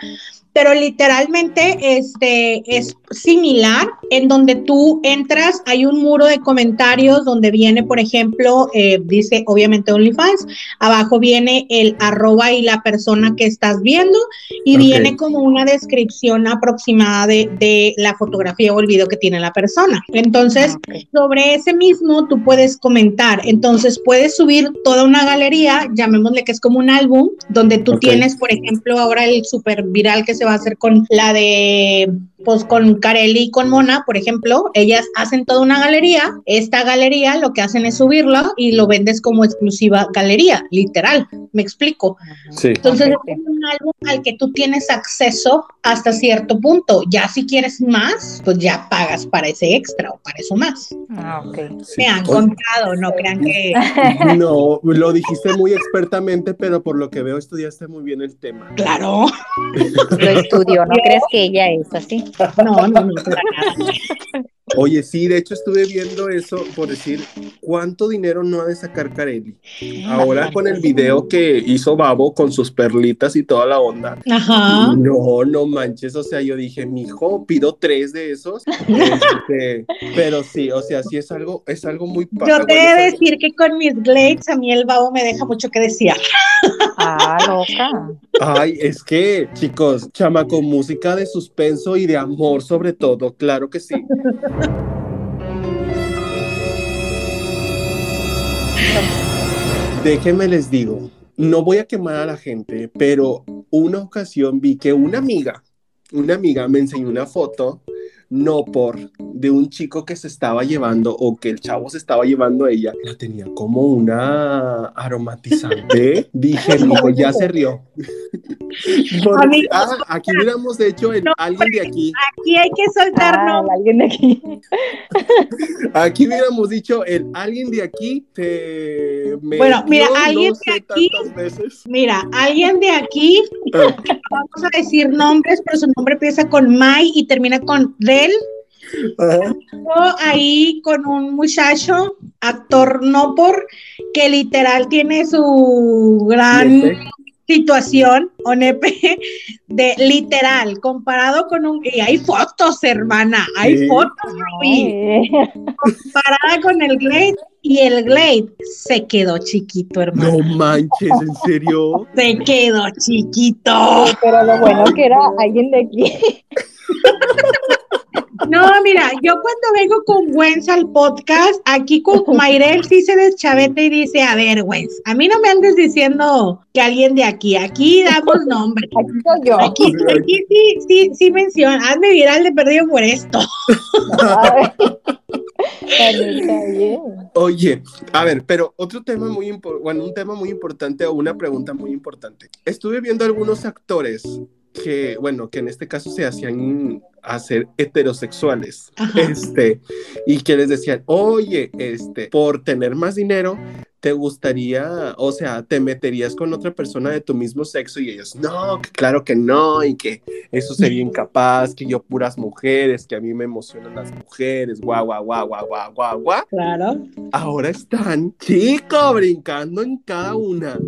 pero 0.53 0.73
literalmente 0.73 1.77
este, 1.99 2.63
es 2.67 2.97
similar, 3.11 3.89
en 4.11 4.29
donde 4.29 4.55
tú 4.55 5.01
entras, 5.03 5.63
hay 5.67 5.87
un 5.87 6.01
muro 6.01 6.27
de 6.27 6.39
comentarios 6.41 7.25
donde 7.25 7.51
viene, 7.51 7.83
por 7.83 7.99
ejemplo, 7.99 8.69
eh, 8.75 9.01
dice 9.05 9.45
obviamente 9.47 9.93
OnlyFans, 9.93 10.47
abajo 10.79 11.19
viene 11.19 11.67
el 11.71 11.97
arroba 12.01 12.53
y 12.53 12.63
la 12.63 12.83
persona 12.83 13.35
que 13.37 13.47
estás 13.47 13.83
viendo 13.83 14.19
y 14.65 14.77
viene 14.77 15.17
como 15.17 15.41
una 15.41 15.65
descripción 15.65 16.47
aproximada 16.47 17.27
de, 17.27 17.95
la 17.97 18.15
fotografía 18.17 18.73
o 18.73 18.81
el 18.81 18.87
video 18.87 19.07
que 19.07 19.17
tiene 19.17 19.41
la 19.41 19.53
persona. 19.53 20.03
Entonces, 20.09 20.77
ah, 20.89 20.93
sobre 21.13 21.55
ese 21.55 21.75
mismo 21.75 22.27
tú 22.29 22.43
puedes 22.43 22.77
comentar, 22.77 23.41
entonces 23.45 24.01
puedes 24.05 24.37
subir 24.37 24.71
toda 24.85 25.05
una 25.05 25.25
galería, 25.25 25.89
llamémosle 25.95 26.45
que 26.45 26.53
es 26.53 26.61
como 26.61 26.79
un 26.79 26.91
álbum, 26.91 27.31
donde 27.49 27.79
tú 27.79 27.99
tienes, 27.99 28.37
por 28.37 28.53
ejemplo, 28.53 28.99
ahora 28.99 29.25
el 29.25 29.45
super 29.45 29.83
viral 29.83 30.25
que 30.25 30.35
se 30.35 30.45
va 30.45 30.53
a 30.53 30.57
hacer 30.57 30.77
con 30.79 31.07
la 31.11 31.33
de 31.33 32.11
pues 32.45 32.65
con 32.65 33.01
Carelli 33.01 33.45
y 33.45 33.51
con 33.51 33.69
Mona, 33.69 34.05
por 34.07 34.17
ejemplo, 34.17 34.71
ellas 34.75 35.05
hacen 35.17 35.45
toda 35.45 35.61
una 35.61 35.81
galería. 35.81 36.35
Esta 36.45 36.85
galería 36.85 37.37
lo 37.37 37.53
que 37.53 37.63
hacen 37.63 37.87
es 37.87 37.97
subirla 37.97 38.53
y 38.57 38.73
lo 38.73 38.87
vendes 38.87 39.21
como 39.21 39.45
exclusiva 39.45 40.09
galería, 40.13 40.65
literal. 40.71 41.29
¿Me 41.53 41.63
explico? 41.63 42.17
Sí. 42.51 42.69
Entonces 42.69 43.09
es 43.27 43.39
un 43.39 43.65
álbum 43.65 43.93
al 44.07 44.23
que 44.23 44.35
tú 44.35 44.53
tienes 44.53 44.91
acceso 44.91 45.67
hasta 45.83 46.13
cierto 46.13 46.61
punto. 46.61 47.03
Ya 47.09 47.29
si 47.29 47.47
quieres 47.47 47.81
más, 47.81 48.43
pues 48.45 48.59
ya 48.59 48.87
pagas 48.91 49.27
para 49.27 49.49
ese 49.49 49.75
extra 49.75 50.11
o 50.11 50.19
para 50.23 50.37
eso 50.39 50.57
más. 50.57 50.95
Ah, 51.11 51.43
ok. 51.47 51.59
Me 51.97 52.07
han 52.07 52.25
contado, 52.25 52.95
no 52.97 53.13
crean 53.13 53.41
que. 53.41 53.73
No, 54.37 54.81
lo 54.83 55.13
dijiste 55.13 55.55
muy 55.57 55.73
expertamente, 55.73 56.53
pero 56.53 56.83
por 56.83 56.97
lo 56.97 57.11
que 57.11 57.23
veo 57.23 57.39
estudiaste 57.39 57.87
muy 57.87 58.03
bien 58.03 58.21
el 58.21 58.37
tema. 58.37 58.73
Claro. 58.77 59.27
Lo 60.19 60.29
estudio, 60.29 60.85
no 60.85 60.95
crees 61.05 61.23
que 61.31 61.45
ella 61.45 61.71
es 61.71 61.93
así. 61.95 62.25
No, 62.65 62.89
no, 62.89 63.05
no, 63.05 63.13
Oye, 64.75 65.05
sí, 65.05 65.29
de 65.29 65.39
hecho 65.39 65.55
estuve 65.55 65.85
viendo 65.85 66.29
eso 66.29 66.65
por 66.75 66.89
decir 66.89 67.23
cuánto 67.61 68.09
dinero 68.09 68.43
no 68.43 68.63
ha 68.63 68.65
de 68.65 68.75
sacar 68.75 69.15
Carelli. 69.15 69.57
Ahora 70.07 70.51
con 70.53 70.67
el 70.67 70.81
video 70.81 71.29
que 71.29 71.59
hizo 71.59 71.97
Babo 71.97 72.35
con 72.35 72.51
sus 72.51 72.73
perlitas 72.73 73.37
y 73.37 73.45
toda 73.45 73.65
la 73.65 73.79
onda. 73.79 74.19
Ajá. 74.29 74.93
No, 74.97 75.45
no 75.45 75.67
manches. 75.67 76.17
O 76.17 76.25
sea, 76.25 76.41
yo 76.41 76.57
dije, 76.57 76.85
mijo, 76.85 77.47
pido 77.47 77.77
tres 77.77 78.13
de 78.13 78.33
esos. 78.33 78.65
Este, 79.47 79.87
pero 80.15 80.43
sí, 80.43 80.71
o 80.71 80.83
sea, 80.83 81.03
sí 81.03 81.17
es 81.17 81.31
algo, 81.31 81.63
es 81.67 81.85
algo 81.85 82.07
muy 82.07 82.29
Yo 82.47 82.65
te 82.67 82.75
he 82.75 82.97
de 82.97 83.11
decir 83.11 83.39
que 83.39 83.53
con 83.55 83.79
mis 83.79 83.95
glades 84.03 84.49
a 84.49 84.57
mí 84.57 84.73
el 84.73 84.85
Babo 84.85 85.13
me 85.13 85.23
deja 85.23 85.45
mucho 85.45 85.71
que 85.71 85.81
decir. 85.81 86.13
Ah, 87.09 87.39
loca. 87.47 88.19
Ay, 88.41 88.79
es 88.81 89.03
que, 89.03 89.49
chicos, 89.55 90.11
chama 90.13 90.47
con 90.47 90.65
música 90.65 91.15
de 91.15 91.27
suspenso 91.27 91.97
y 91.97 92.07
de 92.07 92.17
amor 92.17 92.63
sobre 92.63 92.93
todo, 92.93 93.35
claro 93.35 93.71
que 93.71 93.81
sí. 93.81 93.95
Déjenme 100.05 100.49
les 100.49 100.71
digo 100.71 101.11
no 101.37 101.63
voy 101.63 101.79
a 101.79 101.87
quemar 101.87 102.17
a 102.17 102.27
la 102.27 102.37
gente, 102.37 102.89
pero 102.89 103.45
una 103.71 103.99
ocasión 103.99 104.61
vi 104.61 104.77
que 104.77 104.93
una 104.93 105.19
amiga, 105.19 105.63
una 106.13 106.35
amiga 106.35 106.67
me 106.69 106.79
enseñó 106.79 107.09
una 107.09 107.27
foto 107.27 107.83
no 108.29 108.65
por 108.65 108.99
de 109.19 109.51
un 109.51 109.69
chico 109.69 110.05
que 110.05 110.17
se 110.17 110.29
estaba 110.29 110.65
llevando 110.65 111.15
o 111.17 111.37
que 111.37 111.51
el 111.51 111.61
chavo 111.61 111.89
se 111.91 111.99
estaba 111.99 112.25
llevando 112.25 112.65
a 112.65 112.71
ella, 112.71 112.93
la 113.05 113.17
tenía 113.17 113.47
como 113.55 113.83
una 113.83 114.87
aromatizante. 114.97 116.29
Dije, 116.33 116.77
hijo, 116.77 117.11
ya 117.11 117.33
se 117.33 117.49
rió. 117.49 117.83
ah, 119.71 119.97
aquí 120.09 120.31
hubiéramos 120.37 120.81
hecho 120.81 121.13
el, 121.13 121.25
alguien 121.37 121.71
de 121.71 121.81
aquí. 121.81 122.13
Aquí 122.41 122.57
hay 122.57 122.71
que 122.75 122.85
soltar 122.93 123.37
Ah, 123.39 123.63
alguien 123.75 123.99
de 123.99 124.05
aquí. 124.05 124.43
Aquí 125.95 126.27
hubiéramos 126.27 126.69
dicho 126.69 127.05
el 127.05 127.27
alguien 127.35 127.71
de 127.71 127.83
aquí 127.83 128.27
te 128.33 129.37
Bueno, 129.43 129.85
mira, 129.89 130.07
alguien 130.25 130.53
no 130.53 130.73
de 130.73 130.79
aquí-. 130.81 131.11
Mira, 131.87 132.29
alguien 132.33 132.81
de 132.81 132.91
aquí, 132.91 133.43
Ah, 133.75 133.97
vamos 134.31 134.65
a 134.65 134.77
decir 134.77 135.09
nombres, 135.09 135.63
pero 135.65 135.79
su 135.79 135.93
nombre 135.97 136.15
empieza 136.15 136.49
con 136.49 136.77
Mai 136.77 137.13
y 137.15 137.27
termina 137.27 137.61
con 137.61 137.95
Del. 138.17 138.33
ajá. 139.19 140.17
ahí 140.21 140.81
con 140.83 141.07
un 141.07 141.35
muchacho, 141.35 142.17
actor 142.41 143.03
no 143.03 143.35
por, 143.35 143.67
que 144.15 144.29
literal 144.29 144.89
tiene 144.89 145.27
su 145.27 146.25
gran 146.29 146.81
Nepe. 146.81 146.99
situación, 147.49 148.31
o 148.45 148.55
nepe, 148.55 149.19
de 149.69 149.95
literal, 149.99 150.79
comparado 150.81 151.47
con 151.49 151.67
un, 151.67 151.81
y 151.85 152.01
hay 152.01 152.19
fotos, 152.19 152.83
hermana, 152.85 153.47
hay 153.59 153.79
Sí. 153.79 153.87
fotos, 153.89 154.33
Rubí, 154.33 155.31
comparada 155.77 156.61
con 156.63 156.81
el 156.83 156.97
Glade, 156.99 157.35
y 157.63 157.79
el 157.81 158.05
Glade 158.05 158.47
se 158.77 159.07
quedó 159.07 159.39
chiquito, 159.39 160.01
hermano, 160.01 160.39
No 160.39 160.57
manches, 160.57 161.11
¿en 161.23 161.35
serio? 161.45 162.07
se 162.15 162.39
quedó 162.39 162.85
chiquito. 163.01 164.05
Pero 164.23 164.43
lo 164.45 164.59
bueno 164.59 164.85
que 164.95 165.07
era 165.07 165.19
alguien 165.39 165.71
de 165.73 165.81
aquí. 165.81 166.13
No, 168.57 168.63
mira, 168.85 169.11
yo 169.23 169.35
cuando 169.43 169.69
vengo 169.75 170.03
con 170.05 170.33
Gwenz 170.33 170.67
al 170.69 170.89
podcast, 170.91 171.61
aquí 171.67 172.03
con 172.03 172.25
Mayrel 172.37 172.85
sí 172.85 173.03
se 173.03 173.15
deschaveta 173.15 173.83
y 173.83 173.91
dice, 173.91 174.23
a 174.23 174.35
ver, 174.35 174.63
Gwenz, 174.63 175.03
a 175.05 175.15
mí 175.15 175.29
no 175.29 175.39
me 175.41 175.51
andes 175.51 175.77
diciendo 175.77 176.61
que 176.73 176.81
alguien 176.81 177.15
de 177.15 177.25
aquí, 177.25 177.57
aquí 177.57 178.03
damos 178.03 178.47
nombre. 178.47 178.89
Aquí 178.97 179.13
soy 179.23 179.41
yo. 179.45 179.61
Aquí, 179.61 179.93
aquí 180.09 180.45
sí, 180.49 180.79
sí, 180.89 181.11
sí 181.15 181.31
menciona, 181.31 181.87
hazme 181.89 182.11
viral 182.11 182.45
de 182.45 182.53
perdido 182.53 182.87
por 182.89 183.03
esto. 183.03 183.39
Oye, 187.35 187.83
a 188.13 188.25
ver, 188.25 188.45
pero 188.47 188.73
otro 188.77 189.03
tema 189.03 189.29
muy 189.29 189.49
importante, 189.49 189.83
bueno, 189.83 190.05
un 190.05 190.15
tema 190.15 190.35
muy 190.35 190.49
importante 190.49 191.05
o 191.05 191.13
una 191.13 191.37
pregunta 191.37 191.75
muy 191.75 191.91
importante. 191.91 192.49
Estuve 192.65 193.01
viendo 193.01 193.25
algunos 193.25 193.65
actores 193.65 194.41
que, 194.73 195.17
bueno, 195.21 195.51
que 195.51 195.59
en 195.59 195.69
este 195.69 195.89
caso 195.89 196.11
se 196.11 196.25
hacían 196.25 197.03
hacer 197.27 197.69
heterosexuales, 197.77 198.93
Ajá. 198.97 199.21
este, 199.21 199.81
y 200.27 200.41
que 200.43 200.57
les 200.57 200.69
decían, 200.69 201.03
oye, 201.07 201.71
este, 201.79 202.29
por 202.29 202.63
tener 202.65 202.95
más 202.95 203.15
dinero, 203.17 203.59
te 204.01 204.13
gustaría, 204.13 205.15
o 205.17 205.33
sea, 205.33 205.65
te 205.65 205.81
meterías 205.81 206.37
con 206.37 206.53
otra 206.53 206.73
persona 206.73 207.11
de 207.11 207.21
tu 207.21 207.35
mismo 207.35 207.65
sexo 207.65 207.99
y 207.99 208.11
ellos, 208.11 208.37
no, 208.37 208.81
que 208.81 208.91
claro 208.91 209.25
que 209.25 209.35
no, 209.35 209.83
y 209.83 209.97
que 209.97 210.23
eso 210.53 210.75
sería 210.75 211.03
incapaz, 211.03 211.75
que 211.75 211.87
yo 211.87 212.01
puras 212.03 212.39
mujeres, 212.39 213.07
que 213.07 213.17
a 213.17 213.21
mí 213.21 213.35
me 213.35 213.45
emocionan 213.45 213.95
las 213.97 214.13
mujeres, 214.15 214.81
guau, 214.81 215.07
guau, 215.07 215.25
guau, 215.25 215.49
guau, 215.49 215.67
guau, 215.67 215.93
guau, 215.93 216.21
guau 216.21 216.47
Claro. 216.49 217.03
ahora 217.33 217.71
están, 217.71 218.33
chico, 218.39 219.15
brincando 219.15 219.83
en 219.83 219.97
cada 219.99 220.37
una. 220.37 220.79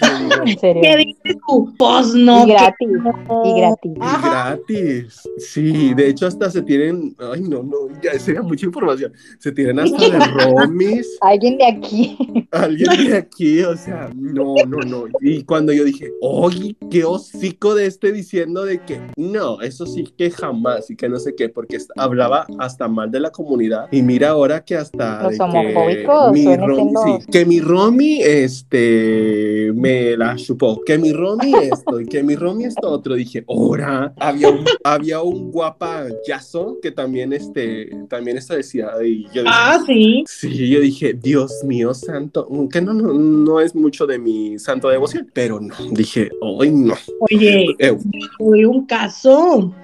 En 0.46 0.58
serio. 0.58 0.82
¿Qué 0.82 0.96
dices 0.96 1.36
tú? 1.46 1.72
Pues 1.78 2.14
no. 2.14 2.46
Y 2.46 2.50
gratis. 2.50 2.88
no. 2.88 3.42
Y 3.44 3.60
gratis. 3.60 3.92
y 3.94 4.22
gratis. 4.22 5.20
Sí, 5.38 5.94
de 5.94 6.08
hecho 6.08 6.26
hasta 6.26 6.50
se 6.50 6.62
tienen, 6.62 7.14
ay 7.32 7.42
no, 7.42 7.62
no, 7.62 7.76
ya 8.02 8.18
sería 8.18 8.42
mucha 8.42 8.66
información. 8.66 9.12
Se 9.38 9.52
tienen 9.52 9.78
hasta 9.80 10.08
de 10.08 10.18
romis, 10.18 11.06
Alguien 11.20 11.58
de 11.58 11.66
aquí. 11.66 12.16
alguien 12.50 13.06
de 13.10 13.16
aquí, 13.16 13.60
o 13.62 13.76
sea, 13.76 14.10
no, 14.14 14.54
no, 14.66 14.78
no. 14.78 15.04
Y 15.20 15.42
cuando 15.44 15.72
yo 15.72 15.84
dije, 15.84 16.10
oye, 16.20 16.76
qué 16.90 17.04
hocico 17.04 17.74
de 17.74 17.86
este 17.86 18.12
diciendo 18.12 18.64
de 18.64 18.78
que 18.84 19.00
no, 19.16 19.60
eso 19.60 19.86
sí 19.86 20.04
que 20.16 20.30
jamás 20.30 20.90
y 20.90 20.96
que 20.96 21.08
no 21.08 21.18
sé 21.18 21.34
qué, 21.36 21.48
porque 21.48 21.78
hablaba 21.96 22.46
hasta 22.58 22.88
mal 22.88 23.10
de 23.10 23.20
la 23.20 23.30
comunidad. 23.30 23.86
Y 23.92 24.02
mira 24.02 24.30
ahora 24.30 24.64
que 24.64 24.76
hasta 24.76 25.22
Los 25.22 25.32
de 25.32 25.36
que 25.38 25.42
homofóbicos 25.44 26.32
mi 26.32 26.40
siendo- 26.42 27.02
sí, 27.04 27.26
que 27.30 27.44
mi 27.44 27.60
Romy 27.60 28.20
este 28.22 29.72
me 29.82 30.16
la 30.16 30.36
chupó, 30.36 30.80
que 30.86 30.96
mi 30.96 31.12
Romy 31.12 31.52
esto 31.60 32.00
y 32.00 32.06
que 32.06 32.22
mi 32.22 32.36
Romy 32.36 32.64
esto 32.64 32.88
otro. 32.88 33.14
Dije, 33.14 33.44
ahora 33.48 34.14
había 34.18 34.48
un, 34.50 34.64
había 34.84 35.22
un 35.22 35.50
guapayazo 35.50 36.78
que 36.80 36.92
también 36.92 37.32
este 37.32 37.90
también 38.08 38.38
esto 38.38 38.54
decía 38.54 38.90
y 39.04 39.24
yo 39.34 39.42
dije, 39.42 39.46
Ah, 39.46 39.78
sí. 39.84 40.24
Sí, 40.26 40.68
yo 40.68 40.80
dije, 40.80 41.14
Dios 41.14 41.52
mío 41.64 41.92
santo, 41.94 42.48
que 42.70 42.80
no, 42.80 42.94
no, 42.94 43.12
no 43.12 43.60
es 43.60 43.74
mucho 43.74 44.06
de 44.06 44.18
mi 44.18 44.58
santo 44.58 44.88
devoción, 44.88 45.28
pero 45.32 45.60
no, 45.60 45.74
dije, 45.90 46.30
hoy 46.40 46.70
no. 46.70 46.94
Oye, 47.20 47.66
Eh, 47.78 47.96
tuve 48.38 48.66
un 48.66 48.86
caso 48.86 49.74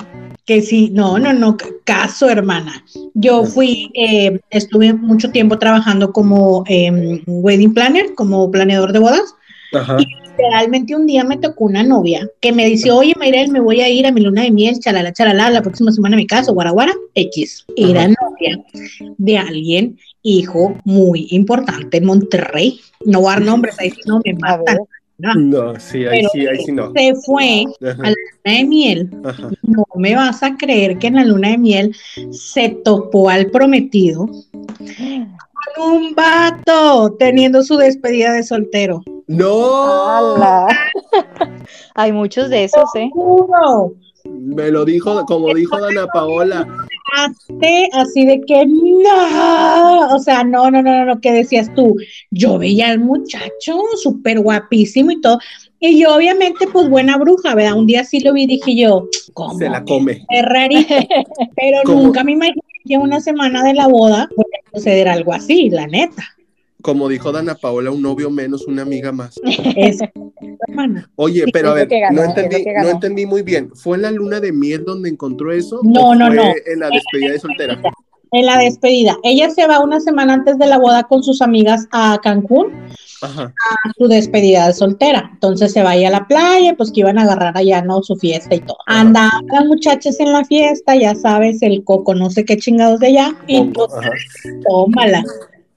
que 0.45 0.63
sí, 0.63 0.91
no, 0.95 1.19
no, 1.19 1.33
no, 1.33 1.57
caso, 1.85 2.31
hermana. 2.31 2.83
Yo 3.13 3.45
fui, 3.45 3.91
eh, 3.95 4.41
estuve 4.49 4.95
mucho 4.95 5.31
tiempo 5.31 5.59
trabajando 5.59 6.11
como 6.11 6.65
em, 6.67 7.21
wedding 7.27 7.75
planner, 7.75 8.15
como 8.15 8.51
planeador 8.51 8.93
de 8.93 8.99
bodas. 8.99 9.35
Ajá, 9.73 9.97
Literalmente 9.99 10.95
un 10.95 11.07
día 11.07 11.25
me 11.25 11.37
tocó 11.37 11.65
una 11.65 11.83
novia 11.83 12.29
que 12.41 12.53
me 12.53 12.65
dice, 12.65 12.93
oye, 12.93 13.13
Mayrel, 13.19 13.51
me 13.51 13.61
voy 13.61 13.81
a 13.81 13.89
ir 13.89 14.07
a 14.07 14.13
mi 14.13 14.21
luna 14.21 14.43
de 14.43 14.53
miel, 14.53 14.79
chalala, 14.79 15.13
chalala, 15.13 15.51
la 15.51 15.63
próxima 15.63 15.91
semana 15.91 16.15
a 16.15 16.19
mi 16.19 16.27
casa, 16.29 16.53
guaraguara, 16.53 16.95
X. 17.15 17.67
Era 17.77 18.03
Ajá. 18.03 18.15
novia 18.23 18.65
de 19.19 19.37
alguien, 19.37 19.99
hijo 20.23 20.77
muy 20.85 21.27
importante 21.31 21.97
en 21.97 22.05
Monterrey. 22.05 22.81
No 23.05 23.23
dar 23.23 23.41
nombres, 23.41 23.75
ahí 23.81 23.91
sí 23.91 24.01
no 24.07 24.21
me 24.25 24.31
A 24.43 24.59
matan. 24.59 24.79
no, 25.51 25.81
sí, 25.81 26.05
ahí 26.07 26.19
Pero 26.21 26.29
sí, 26.33 26.47
ahí 26.47 26.59
sí 26.65 26.73
no. 26.73 26.93
Se 26.93 27.15
fue 27.27 27.65
Ajá, 27.83 28.03
a 28.03 28.11
la 28.11 28.15
luna 28.45 28.59
de 28.59 28.65
miel 28.65 29.11
ajá. 29.25 29.51
no 29.63 29.85
me 29.97 30.15
vas 30.15 30.43
a 30.45 30.57
creer 30.57 30.99
que 30.99 31.09
en 31.09 31.17
la 31.17 31.25
luna 31.25 31.49
de 31.51 31.59
miel 31.59 31.97
se 32.31 32.69
topó 32.69 33.29
al 33.29 33.51
prometido 33.51 34.29
con 35.77 35.91
un 35.91 36.15
vato 36.15 37.15
teniendo 37.19 37.63
su 37.63 37.77
despedida 37.77 38.33
de 38.33 38.43
soltero. 38.43 39.03
No, 39.27 40.09
¡Hala! 40.09 40.67
Hay 41.95 42.13
muchos 42.13 42.49
de 42.49 42.65
esos, 42.65 42.89
¿eh? 42.95 43.11
Me 44.25 44.71
lo 44.71 44.85
dijo, 44.85 45.25
como 45.27 45.55
dijo 45.55 45.81
Dana 45.81 46.07
Paola, 46.07 46.67
así 47.93 48.27
de 48.27 48.41
que 48.43 48.67
no, 48.67 50.15
o 50.15 50.19
sea, 50.19 50.45
no, 50.45 50.71
no, 50.71 50.83
no, 50.83 50.93
no, 50.93 51.05
no, 51.05 51.21
¿qué 51.21 51.33
decías 51.33 51.73
tú? 51.75 51.97
Yo 52.31 52.59
veía 52.59 52.91
al 52.91 52.99
muchacho 52.99 53.79
súper 54.03 54.41
guapísimo 54.41 55.13
y 55.13 55.21
todo, 55.21 55.39
y 55.81 56.01
yo 56.01 56.17
obviamente, 56.17 56.67
pues 56.67 56.89
buena 56.89 57.17
bruja, 57.17 57.55
¿verdad? 57.55 57.75
Un 57.75 57.87
día 57.87 58.05
sí 58.05 58.21
lo 58.21 58.33
vi 58.33 58.43
y 58.43 58.47
dije 58.47 58.77
yo, 58.77 59.07
¿cómo? 59.33 59.57
se 59.59 59.69
la 59.69 59.85
come. 59.85 60.25
Es 60.29 60.45
rarito, 60.45 60.95
pero 61.57 61.79
¿Cómo? 61.85 62.03
nunca 62.03 62.25
me 62.25 62.33
imaginé 62.33 62.61
que 62.87 62.99
una 62.99 63.21
semana 63.21 63.63
de 63.63 63.75
la 63.75 63.87
boda 63.87 64.29
puede 64.35 64.51
suceder 64.73 65.09
algo 65.09 65.33
así, 65.33 65.71
la 65.71 65.87
neta. 65.87 66.25
Como 66.81 67.09
dijo 67.09 67.33
Dana 67.33 67.57
Paola, 67.57 67.91
un 67.91 68.03
novio 68.03 68.31
menos, 68.31 68.67
una 68.67 68.83
amiga 68.83 69.11
más. 69.13 69.41
Es, 69.77 69.99
hermana. 70.69 71.11
Oye, 71.17 71.45
Sí, 71.45 71.53
pero 71.53 71.71
a 71.71 71.75
ver, 71.75 71.89
ganó, 71.89 72.23
no 72.23 72.29
entendí, 72.29 72.65
no 72.65 72.89
entendí 72.89 73.27
muy 73.27 73.43
bien. 73.43 73.71
¿Fue 73.75 73.97
en 73.97 74.03
la 74.03 74.11
luna 74.11 74.41
de 74.41 74.53
miel 74.53 74.85
donde 74.85 75.09
encontró 75.09 75.53
eso? 75.53 75.81
No, 75.83 76.11
o 76.11 76.15
no, 76.15 76.27
fue 76.27 76.37
no. 76.37 76.43
En 76.67 76.79
la 76.81 76.91
despedida 76.91 77.33
de 77.33 77.39
soltera. 77.41 77.81
En 78.31 78.47
la 78.47 78.59
despedida, 78.59 79.17
ella 79.23 79.51
se 79.51 79.67
va 79.67 79.81
una 79.81 80.01
semana 80.01 80.35
antes 80.35 80.59
de 80.59 80.67
la 80.67 80.79
boda 80.79 81.05
con 81.05 81.23
sus 81.23 81.41
amigas 81.41 81.89
a 81.91 82.19
Cancún 82.23 82.73
Ajá. 83.23 83.45
a 83.45 83.93
su 83.97 84.09
despedida 84.09 84.67
de 84.67 84.73
soltera. 84.73 85.31
Entonces 85.33 85.73
se 85.73 85.83
va 85.83 85.91
ahí 85.91 86.05
a 86.05 86.11
la 86.11 86.27
playa, 86.27 86.75
pues 86.77 86.93
que 86.93 87.01
iban 87.01 87.19
a 87.19 87.23
agarrar 87.23 87.57
allá, 87.57 87.83
¿no? 87.83 88.03
Su 88.03 88.17
fiesta 88.17 88.55
y 88.55 88.61
todo. 88.61 88.79
Andaban 88.87 89.47
las 89.53 89.65
muchachas 89.67 90.19
en 90.21 90.33
la 90.33 90.45
fiesta, 90.45 90.97
ya 90.97 91.15
sabes, 91.15 91.63
el 91.63 91.85
coco, 91.85 92.15
no 92.15 92.31
sé 92.31 92.45
qué 92.45 92.57
chingados 92.57 93.01
de 93.01 93.09
allá. 93.09 93.35
Y 93.47 93.63
pues, 93.65 93.93
Ajá. 93.93 94.11
tómala. 94.69 95.25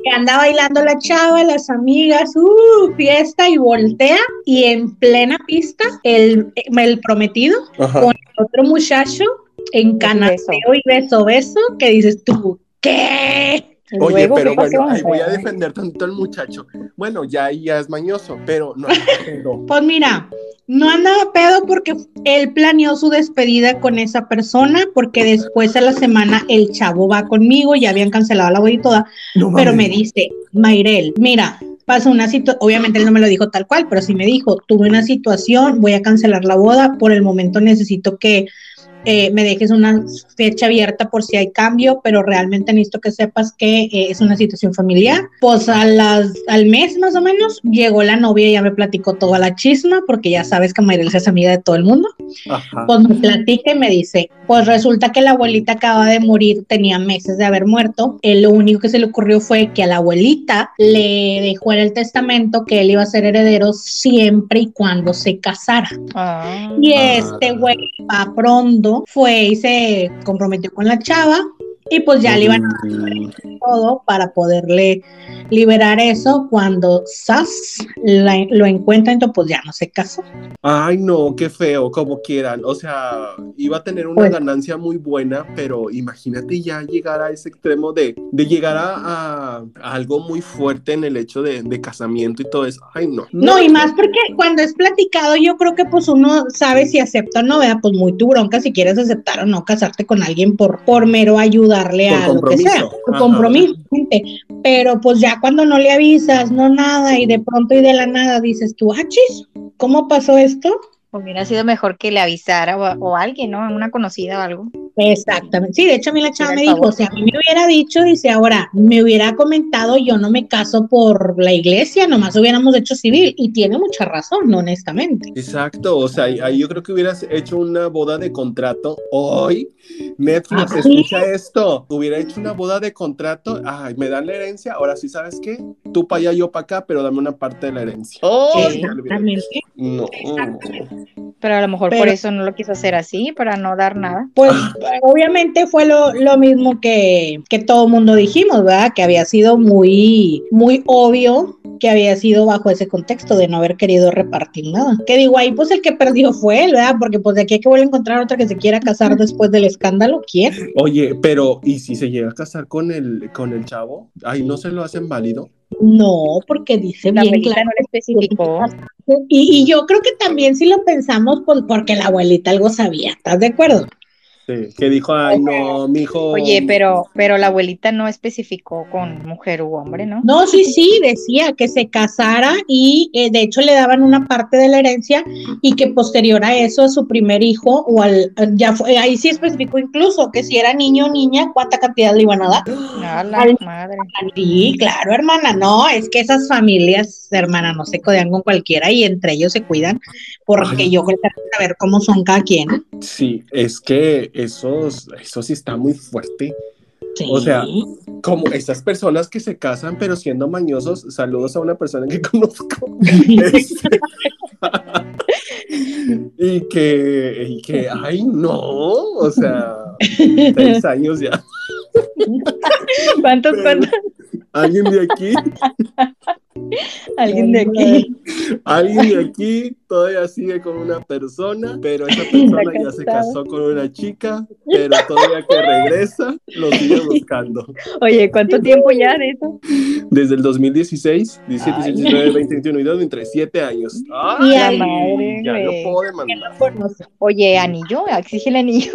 Que 0.03 0.09
anda 0.09 0.37
bailando 0.37 0.83
la 0.83 0.97
chava, 0.97 1.43
las 1.43 1.69
amigas, 1.69 2.35
uh, 2.35 2.91
fiesta 2.95 3.47
y 3.47 3.57
voltea. 3.57 4.17
Y 4.45 4.63
en 4.63 4.95
plena 4.95 5.37
pista, 5.45 5.83
el, 6.03 6.51
el 6.55 6.99
prometido 7.01 7.59
Ajá. 7.77 8.01
con 8.01 8.13
otro 8.37 8.63
muchacho 8.63 9.23
en 9.73 9.97
canasteo 9.99 10.73
y 10.73 10.81
beso, 10.85 11.23
beso, 11.23 11.59
que 11.77 11.89
dices 11.89 12.23
tú, 12.23 12.59
¿qué? 12.79 13.70
Oye, 13.99 14.27
luego, 14.27 14.35
pero 14.35 14.55
bueno, 14.55 14.89
ahí 14.89 15.01
voy 15.01 15.19
a 15.19 15.27
defender 15.27 15.73
tanto 15.73 16.05
al 16.05 16.13
muchacho. 16.13 16.65
Bueno, 16.95 17.23
ya 17.25 17.45
ahí 17.45 17.63
ya 17.63 17.79
es 17.79 17.89
mañoso, 17.89 18.37
pero 18.45 18.73
no 18.77 18.87
pero, 19.25 19.65
Pues 19.67 19.83
mira, 19.83 20.29
no 20.67 20.89
andaba 20.89 21.33
pedo 21.33 21.65
porque 21.65 21.95
él 22.23 22.53
planeó 22.53 22.95
su 22.95 23.09
despedida 23.09 23.79
con 23.79 23.99
esa 23.99 24.29
persona, 24.29 24.85
porque 24.93 25.23
después 25.23 25.73
de 25.73 25.81
la 25.81 25.91
semana 25.91 26.45
el 26.47 26.71
chavo 26.71 27.09
va 27.09 27.27
conmigo, 27.27 27.75
ya 27.75 27.89
habían 27.89 28.09
cancelado 28.09 28.51
la 28.51 28.59
boda 28.59 28.71
y 28.71 28.81
toda, 28.81 29.05
no 29.35 29.51
pero 29.53 29.73
me 29.73 29.89
dice, 29.89 30.29
Mayrel, 30.53 31.13
mira, 31.17 31.59
pasó 31.85 32.09
una 32.09 32.29
situación, 32.29 32.57
obviamente 32.61 32.99
él 32.99 33.05
no 33.05 33.11
me 33.11 33.19
lo 33.19 33.27
dijo 33.27 33.49
tal 33.49 33.67
cual, 33.67 33.87
pero 33.89 34.01
sí 34.01 34.15
me 34.15 34.25
dijo, 34.25 34.57
tuve 34.67 34.87
una 34.87 35.03
situación, 35.03 35.81
voy 35.81 35.93
a 35.93 36.01
cancelar 36.01 36.45
la 36.45 36.55
boda, 36.55 36.97
por 36.97 37.11
el 37.11 37.21
momento 37.21 37.59
necesito 37.59 38.17
que 38.17 38.45
eh, 39.05 39.31
me 39.31 39.43
dejes 39.43 39.71
una 39.71 40.03
fecha 40.37 40.67
abierta 40.67 41.09
por 41.09 41.23
si 41.23 41.37
hay 41.37 41.51
cambio, 41.51 42.01
pero 42.03 42.23
realmente 42.23 42.73
necesito 42.73 42.99
que 42.99 43.11
sepas 43.11 43.53
que 43.53 43.83
eh, 43.83 44.07
es 44.09 44.21
una 44.21 44.35
situación 44.35 44.73
familiar. 44.73 45.21
Pues 45.39 45.69
a 45.69 45.85
las, 45.85 46.31
al 46.47 46.65
mes 46.67 46.97
más 46.97 47.15
o 47.15 47.21
menos 47.21 47.59
llegó 47.63 48.03
la 48.03 48.15
novia 48.15 48.47
y 48.47 48.53
ya 48.53 48.61
me 48.61 48.71
platicó 48.71 49.13
toda 49.13 49.39
la 49.39 49.55
chisma, 49.55 50.01
porque 50.05 50.29
ya 50.29 50.43
sabes 50.43 50.73
que 50.73 50.81
Mayrelsa 50.81 51.17
es 51.17 51.27
amiga 51.27 51.51
de 51.51 51.57
todo 51.57 51.75
el 51.75 51.83
mundo. 51.83 52.07
Pues 52.87 52.99
me 52.99 53.15
platica 53.15 53.71
y 53.73 53.79
me 53.79 53.89
dice, 53.89 54.29
pues 54.47 54.65
resulta 54.67 55.11
que 55.11 55.21
la 55.21 55.31
abuelita 55.31 55.73
acaba 55.73 56.07
de 56.07 56.19
morir, 56.19 56.65
tenía 56.67 56.99
meses 56.99 57.37
de 57.37 57.45
haber 57.45 57.65
muerto. 57.65 58.19
Él, 58.21 58.43
lo 58.43 58.51
único 58.51 58.79
que 58.79 58.89
se 58.89 58.99
le 58.99 59.05
ocurrió 59.05 59.39
fue 59.39 59.71
que 59.73 59.83
a 59.83 59.87
la 59.87 59.97
abuelita 59.97 60.71
le 60.77 61.39
dejó 61.41 61.73
en 61.73 61.79
el 61.79 61.93
testamento 61.93 62.65
que 62.65 62.81
él 62.81 62.91
iba 62.91 63.01
a 63.01 63.05
ser 63.05 63.25
heredero 63.25 63.73
siempre 63.73 64.61
y 64.61 64.71
cuando 64.71 65.13
se 65.13 65.39
casara. 65.39 65.89
Ah. 66.13 66.75
y 66.79 66.93
este 66.93 67.53
güey 67.53 67.77
va 68.09 68.33
pronto 68.35 68.90
fue 69.07 69.43
y 69.43 69.55
se 69.55 70.11
comprometió 70.23 70.71
con 70.73 70.85
la 70.85 70.99
chava 70.99 71.39
y 71.91 71.99
pues 71.99 72.21
ya 72.21 72.37
le 72.37 72.45
iban 72.45 72.63
a 72.63 72.69
dar 72.69 73.59
todo 73.59 74.01
para 74.05 74.33
poderle 74.33 75.03
liberar 75.49 75.99
eso 75.99 76.47
cuando 76.49 77.03
Sass 77.05 77.85
lo 78.01 78.65
encuentra, 78.65 79.11
entonces 79.11 79.33
pues 79.35 79.49
ya 79.49 79.61
no 79.65 79.73
se 79.73 79.91
casó. 79.91 80.23
Ay, 80.61 80.97
no, 80.97 81.35
qué 81.35 81.49
feo, 81.49 81.91
como 81.91 82.21
quieran. 82.21 82.61
O 82.63 82.73
sea, 82.73 83.31
iba 83.57 83.77
a 83.77 83.83
tener 83.83 84.07
una 84.07 84.15
pues 84.15 84.31
ganancia 84.31 84.77
muy 84.77 84.95
buena, 84.95 85.45
pero 85.53 85.91
imagínate 85.91 86.61
ya 86.61 86.81
llegar 86.83 87.21
a 87.21 87.29
ese 87.29 87.49
extremo 87.49 87.91
de, 87.91 88.15
de 88.31 88.45
llegar 88.45 88.77
a, 88.79 89.65
algo 89.81 90.21
muy 90.21 90.39
fuerte 90.39 90.93
en 90.93 91.03
el 91.03 91.17
hecho 91.17 91.41
de, 91.41 91.61
de, 91.61 91.81
casamiento 91.81 92.41
y 92.41 92.49
todo 92.49 92.65
eso. 92.65 92.81
Ay, 92.93 93.07
no. 93.07 93.27
No, 93.33 93.61
y 93.61 93.67
más 93.67 93.91
porque 93.91 94.19
cuando 94.37 94.61
es 94.61 94.73
platicado, 94.73 95.35
yo 95.35 95.57
creo 95.57 95.75
que 95.75 95.83
pues 95.83 96.07
uno 96.07 96.45
sabe 96.49 96.85
si 96.85 96.99
acepta 96.99 97.41
o 97.41 97.43
no, 97.43 97.59
vea, 97.59 97.79
pues 97.81 97.93
muy 97.93 98.15
tu 98.15 98.27
bronca 98.27 98.61
si 98.61 98.71
quieres 98.71 98.97
aceptar 98.97 99.41
o 99.41 99.45
no 99.45 99.65
casarte 99.65 100.05
con 100.05 100.23
alguien 100.23 100.55
por, 100.55 100.85
por 100.85 101.05
mero 101.05 101.37
a 101.81 102.33
lo 102.33 102.41
que 102.41 102.57
sea, 102.57 102.83
por 103.05 103.17
compromiso. 103.17 103.75
Pero 104.63 104.99
pues 105.01 105.19
ya 105.19 105.39
cuando 105.39 105.65
no 105.65 105.77
le 105.77 105.91
avisas, 105.91 106.51
no 106.51 106.69
nada, 106.69 107.17
y 107.17 107.25
de 107.25 107.39
pronto 107.39 107.73
y 107.73 107.81
de 107.81 107.93
la 107.93 108.05
nada 108.05 108.39
dices 108.41 108.75
tú, 108.75 108.93
achis, 108.93 109.47
ah, 109.55 109.59
¿cómo 109.77 110.07
pasó 110.07 110.37
esto? 110.37 110.79
Hubiera 111.11 111.45
sido 111.45 111.65
mejor 111.65 111.97
que 111.97 112.11
le 112.11 112.21
avisara 112.21 112.77
o, 112.77 113.17
alguien, 113.17 113.51
¿no? 113.51 113.59
Una 113.59 113.91
conocida 113.91 114.39
o 114.39 114.41
algo. 114.41 114.71
Exactamente. 114.95 115.73
Sí, 115.73 115.85
de 115.85 115.95
hecho 115.95 116.09
a 116.09 116.13
mí 116.13 116.21
la 116.21 116.31
chava 116.31 116.53
me 116.53 116.61
dijo, 116.61 116.79
o 116.81 116.91
sea, 116.91 117.07
a 117.07 117.13
mí 117.13 117.23
me 117.23 117.31
hubiera 117.31 117.67
dicho, 117.67 118.03
dice, 118.03 118.29
ahora, 118.29 118.69
me 118.73 119.01
hubiera 119.01 119.35
comentado, 119.35 119.97
yo 119.97 120.17
no 120.17 120.29
me 120.29 120.47
caso 120.47 120.87
por 120.87 121.41
la 121.41 121.53
iglesia, 121.53 122.07
nomás 122.07 122.35
hubiéramos 122.35 122.75
hecho 122.75 122.95
civil. 122.95 123.33
Y 123.37 123.51
tiene 123.51 123.77
mucha 123.77 124.05
razón, 124.05 124.53
honestamente. 124.53 125.31
Exacto, 125.35 125.97
o 125.97 126.07
sea, 126.07 126.25
ahí 126.25 126.59
yo 126.59 126.67
creo 126.67 126.83
que 126.83 126.93
hubieras 126.93 127.25
hecho 127.29 127.57
una 127.57 127.87
boda 127.87 128.17
de 128.17 128.31
contrato 128.31 128.97
hoy. 129.11 129.69
Netflix, 130.17 130.71
¿Ah, 130.71 130.79
escucha 130.79 131.25
esto. 131.25 131.85
Hubiera 131.89 132.17
hecho 132.17 132.39
una 132.39 132.51
boda 132.53 132.79
de 132.79 132.93
contrato, 132.93 133.61
ay, 133.65 133.95
me 133.95 134.09
dan 134.09 134.27
la 134.27 134.33
herencia, 134.33 134.73
ahora 134.73 134.95
sí, 134.95 135.09
¿sabes 135.09 135.39
qué? 135.41 135.57
Tú 135.93 136.07
para 136.07 136.19
allá, 136.19 136.33
yo 136.33 136.51
para 136.51 136.63
acá, 136.63 136.85
pero 136.85 137.03
dame 137.03 137.17
una 137.17 137.31
parte 137.31 137.67
de 137.67 137.71
la 137.73 137.81
herencia. 137.81 138.19
Oh, 138.23 138.51
Exactamente. 138.69 139.43
No. 139.75 140.07
Pero 141.39 141.55
a 141.55 141.61
lo 141.61 141.67
mejor 141.67 141.95
por 141.97 142.07
eso 142.07 142.29
no 142.31 142.43
lo 142.43 142.53
quiso 142.53 142.73
hacer 142.73 142.95
así, 142.95 143.31
para 143.31 143.57
no 143.57 143.75
dar 143.75 143.95
nada. 143.95 144.29
Pues 144.35 144.53
obviamente 145.01 145.67
fue 145.67 145.85
lo, 145.85 146.13
lo 146.13 146.37
mismo 146.37 146.79
que, 146.79 147.41
que 147.49 147.59
todo 147.59 147.87
mundo 147.87 148.15
dijimos, 148.15 148.63
¿verdad? 148.63 148.91
Que 148.95 149.03
había 149.03 149.25
sido 149.25 149.57
muy, 149.57 150.43
muy 150.51 150.83
obvio 150.85 151.59
que 151.81 151.89
había 151.89 152.15
sido 152.15 152.45
bajo 152.45 152.69
ese 152.69 152.87
contexto 152.87 153.35
de 153.35 153.47
no 153.47 153.57
haber 153.57 153.75
querido 153.75 154.11
repartir 154.11 154.71
nada. 154.71 154.97
Que 155.07 155.17
digo, 155.17 155.37
ahí 155.37 155.51
pues 155.51 155.71
el 155.71 155.81
que 155.81 155.91
perdió 155.91 156.31
fue 156.31 156.63
él, 156.63 156.73
¿verdad? 156.73 156.95
Porque 156.99 157.19
pues 157.19 157.35
de 157.35 157.41
aquí 157.41 157.55
hay 157.55 157.59
que 157.59 157.67
volver 157.67 157.83
a 157.83 157.87
encontrar 157.87 158.21
otra 158.21 158.37
que 158.37 158.47
se 158.47 158.55
quiera 158.55 158.79
casar 158.79 159.17
después 159.17 159.49
del 159.49 159.65
escándalo, 159.65 160.21
¿quién? 160.31 160.53
Oye, 160.75 161.15
pero 161.21 161.59
¿y 161.63 161.79
si 161.79 161.95
se 161.95 162.11
llega 162.11 162.29
a 162.29 162.33
casar 162.33 162.67
con 162.67 162.91
el, 162.91 163.31
con 163.33 163.51
el 163.51 163.65
chavo? 163.65 164.11
Ahí 164.23 164.43
no 164.43 164.57
se 164.57 164.69
lo 164.69 164.83
hacen 164.83 165.09
válido. 165.09 165.49
No, 165.79 166.39
porque 166.47 166.77
dice 166.77 167.11
la 167.11 167.23
bien 167.23 167.41
claro. 167.41 167.63
no 167.63 167.71
especificó. 167.79 168.65
Y, 169.27 169.61
y, 169.61 169.65
yo 169.65 169.85
creo 169.87 170.01
que 170.01 170.11
también 170.19 170.55
si 170.55 170.67
lo 170.67 170.83
pensamos, 170.85 171.41
pues 171.45 171.61
porque 171.67 171.95
la 171.95 172.05
abuelita 172.05 172.51
algo 172.51 172.69
sabía, 172.69 173.13
¿estás 173.13 173.39
de 173.39 173.47
acuerdo? 173.47 173.87
Que 174.45 174.89
dijo, 174.89 175.13
ay, 175.13 175.39
no, 175.39 175.87
mi 175.87 176.01
hijo. 176.01 176.31
Oye, 176.31 176.63
pero, 176.67 177.07
pero 177.13 177.37
la 177.37 177.47
abuelita 177.47 177.91
no 177.91 178.07
especificó 178.07 178.87
con 178.91 179.25
mujer 179.25 179.61
u 179.61 179.75
hombre, 179.75 180.05
¿no? 180.05 180.21
No, 180.23 180.47
sí, 180.47 180.65
sí, 180.65 180.99
decía 181.01 181.53
que 181.53 181.67
se 181.67 181.89
casara 181.89 182.53
y 182.67 183.09
eh, 183.13 183.29
de 183.31 183.41
hecho 183.41 183.61
le 183.61 183.73
daban 183.73 184.03
una 184.03 184.27
parte 184.27 184.57
de 184.57 184.67
la 184.67 184.79
herencia 184.79 185.23
y 185.61 185.75
que 185.75 185.87
posterior 185.87 186.43
a 186.43 186.55
eso 186.55 186.83
a 186.83 186.89
su 186.89 187.07
primer 187.07 187.43
hijo 187.43 187.85
o 187.87 188.01
al, 188.01 188.33
ya 188.53 188.73
fue, 188.73 188.97
ahí 188.97 189.17
sí 189.17 189.29
especificó 189.29 189.79
incluso 189.79 190.31
que 190.31 190.43
si 190.43 190.57
era 190.57 190.73
niño 190.73 191.05
o 191.05 191.11
niña, 191.11 191.51
cuánta 191.53 191.77
cantidad 191.77 192.15
le 192.15 192.23
iban 192.23 192.41
a 192.41 192.49
dar. 192.49 192.63
A 193.03 193.23
la 193.23 193.45
madre. 193.59 193.97
Sí, 194.35 194.75
claro, 194.77 195.13
hermana, 195.13 195.53
no, 195.53 195.87
es 195.87 196.09
que 196.09 196.19
esas 196.19 196.47
familias, 196.47 197.27
hermana, 197.31 197.73
no 197.73 197.85
se 197.85 198.01
codean 198.01 198.29
con 198.29 198.41
cualquiera 198.41 198.91
y 198.91 199.03
entre 199.03 199.33
ellos 199.33 199.53
se 199.53 199.63
cuidan 199.63 199.99
porque 200.45 200.89
yo 200.89 201.03
creo 201.03 201.17
que 201.21 201.27
hay 201.27 201.43
que 201.43 201.57
saber 201.57 201.75
cómo 201.77 201.99
son 201.99 202.23
cada 202.23 202.41
quien. 202.41 202.67
Sí, 203.01 203.43
es 203.51 203.79
que 203.79 204.31
eso, 204.33 204.87
eso 204.87 205.41
sí 205.41 205.53
está 205.53 205.75
muy 205.77 205.93
fuerte. 205.93 206.55
O 207.29 207.39
sea, 207.41 207.65
como 208.21 208.47
esas 208.47 208.81
personas 208.81 209.27
que 209.27 209.39
se 209.39 209.57
casan 209.57 209.97
pero 209.97 210.15
siendo 210.15 210.47
mañosos, 210.47 211.05
saludos 211.13 211.55
a 211.55 211.59
una 211.59 211.75
persona 211.75 212.07
que 212.07 212.21
conozco. 212.31 212.97
y 216.37 216.67
que, 216.69 217.45
y 217.49 217.61
que, 217.61 217.89
ay, 217.89 218.23
no, 218.23 218.59
o 218.59 219.31
sea, 219.31 219.75
seis 219.99 220.85
años 220.85 221.19
ya. 221.19 221.43
¿Cuántos, 223.21 223.53
cuántos? 223.61 223.89
¿Alguien 224.53 224.83
de 224.85 225.01
aquí? 225.01 225.33
Alguien 227.17 227.51
de 227.53 227.61
aquí. 227.61 228.15
Alguien 228.65 229.09
de 229.09 229.25
aquí 229.25 229.77
todavía 229.87 230.27
sigue 230.27 230.61
con 230.61 230.77
una 230.77 230.99
persona, 230.99 231.79
pero 231.81 232.07
esa 232.07 232.23
persona 232.31 232.71
ya 232.83 232.91
se 232.91 233.05
casó 233.05 233.45
con 233.45 233.61
una 233.61 233.91
chica, 233.91 234.45
pero 234.65 234.95
todavía 235.07 235.45
que 235.47 235.61
regresa, 235.61 236.35
lo 236.47 236.71
sigue 236.71 236.99
buscando. 237.05 237.65
Oye, 238.01 238.29
¿cuánto 238.29 238.59
tiempo 238.59 238.91
ya 238.91 239.17
de 239.17 239.29
eso? 239.29 239.59
Desde 240.09 240.35
el 240.35 240.41
2016, 240.41 241.41
17, 241.47 241.91
19, 241.93 242.31
20, 242.31 242.53
21 242.55 242.79
y 242.79 242.83
2, 242.83 243.01
entre 243.01 243.25
7 243.25 243.61
años. 243.61 244.03
¡Ay! 244.13 244.49
La 244.49 244.71
madre, 244.71 245.41
ya 245.45 245.53
no 245.59 245.71
puedo 245.83 246.11
demandar. 246.11 246.89
Oye, 247.19 247.57
anillo, 247.57 248.05
exige 248.07 248.49
el 248.49 248.57
anillo. 248.57 248.91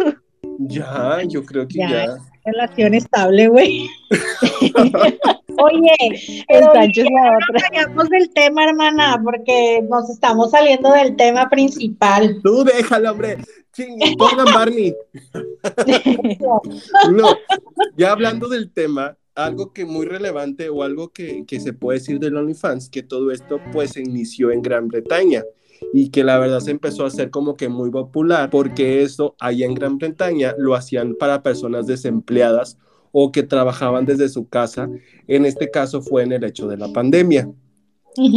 Ya, 0.59 1.23
yo 1.27 1.43
creo 1.43 1.67
que 1.67 1.79
ya. 1.79 2.17
Relación 2.47 2.93
estable, 2.93 3.49
güey. 3.49 3.89
Oye, 5.59 6.45
el 6.47 6.63
Sancho 6.63 7.01
es 7.01 7.07
la 7.11 7.37
otra. 7.37 8.03
del 8.09 8.29
tema, 8.29 8.63
hermana, 8.63 9.21
porque 9.21 9.81
nos 9.89 10.09
estamos 10.09 10.51
saliendo 10.51 10.89
del 10.93 11.17
tema 11.17 11.49
principal. 11.49 12.39
Tú 12.41 12.63
déjalo, 12.63 13.11
hombre. 13.11 13.39
pongan 14.17 14.53
Barney. 14.53 14.95
no, 17.11 17.35
ya 17.97 18.13
hablando 18.13 18.47
del 18.47 18.71
tema, 18.71 19.17
algo 19.35 19.73
que 19.73 19.83
muy 19.83 20.05
relevante 20.05 20.69
o 20.69 20.83
algo 20.83 21.09
que, 21.09 21.43
que 21.45 21.59
se 21.59 21.73
puede 21.73 21.99
decir 21.99 22.17
del 22.17 22.37
OnlyFans, 22.37 22.89
que 22.89 23.03
todo 23.03 23.31
esto 23.31 23.59
pues 23.73 23.91
se 23.91 23.99
inició 23.99 24.51
en 24.51 24.61
Gran 24.61 24.87
Bretaña 24.87 25.43
y 25.93 26.09
que 26.09 26.23
la 26.23 26.37
verdad 26.39 26.59
se 26.59 26.71
empezó 26.71 27.03
a 27.03 27.07
hacer 27.07 27.29
como 27.29 27.55
que 27.55 27.69
muy 27.69 27.89
popular 27.91 28.49
porque 28.49 29.03
eso 29.03 29.35
allá 29.39 29.65
en 29.65 29.73
Gran 29.73 29.97
Bretaña 29.97 30.53
lo 30.57 30.75
hacían 30.75 31.15
para 31.15 31.43
personas 31.43 31.87
desempleadas 31.87 32.77
o 33.11 33.31
que 33.31 33.43
trabajaban 33.43 34.05
desde 34.05 34.29
su 34.29 34.47
casa. 34.47 34.89
En 35.27 35.45
este 35.45 35.71
caso 35.71 36.01
fue 36.01 36.23
en 36.23 36.33
el 36.33 36.43
hecho 36.43 36.67
de 36.67 36.77
la 36.77 36.91
pandemia. 36.91 37.49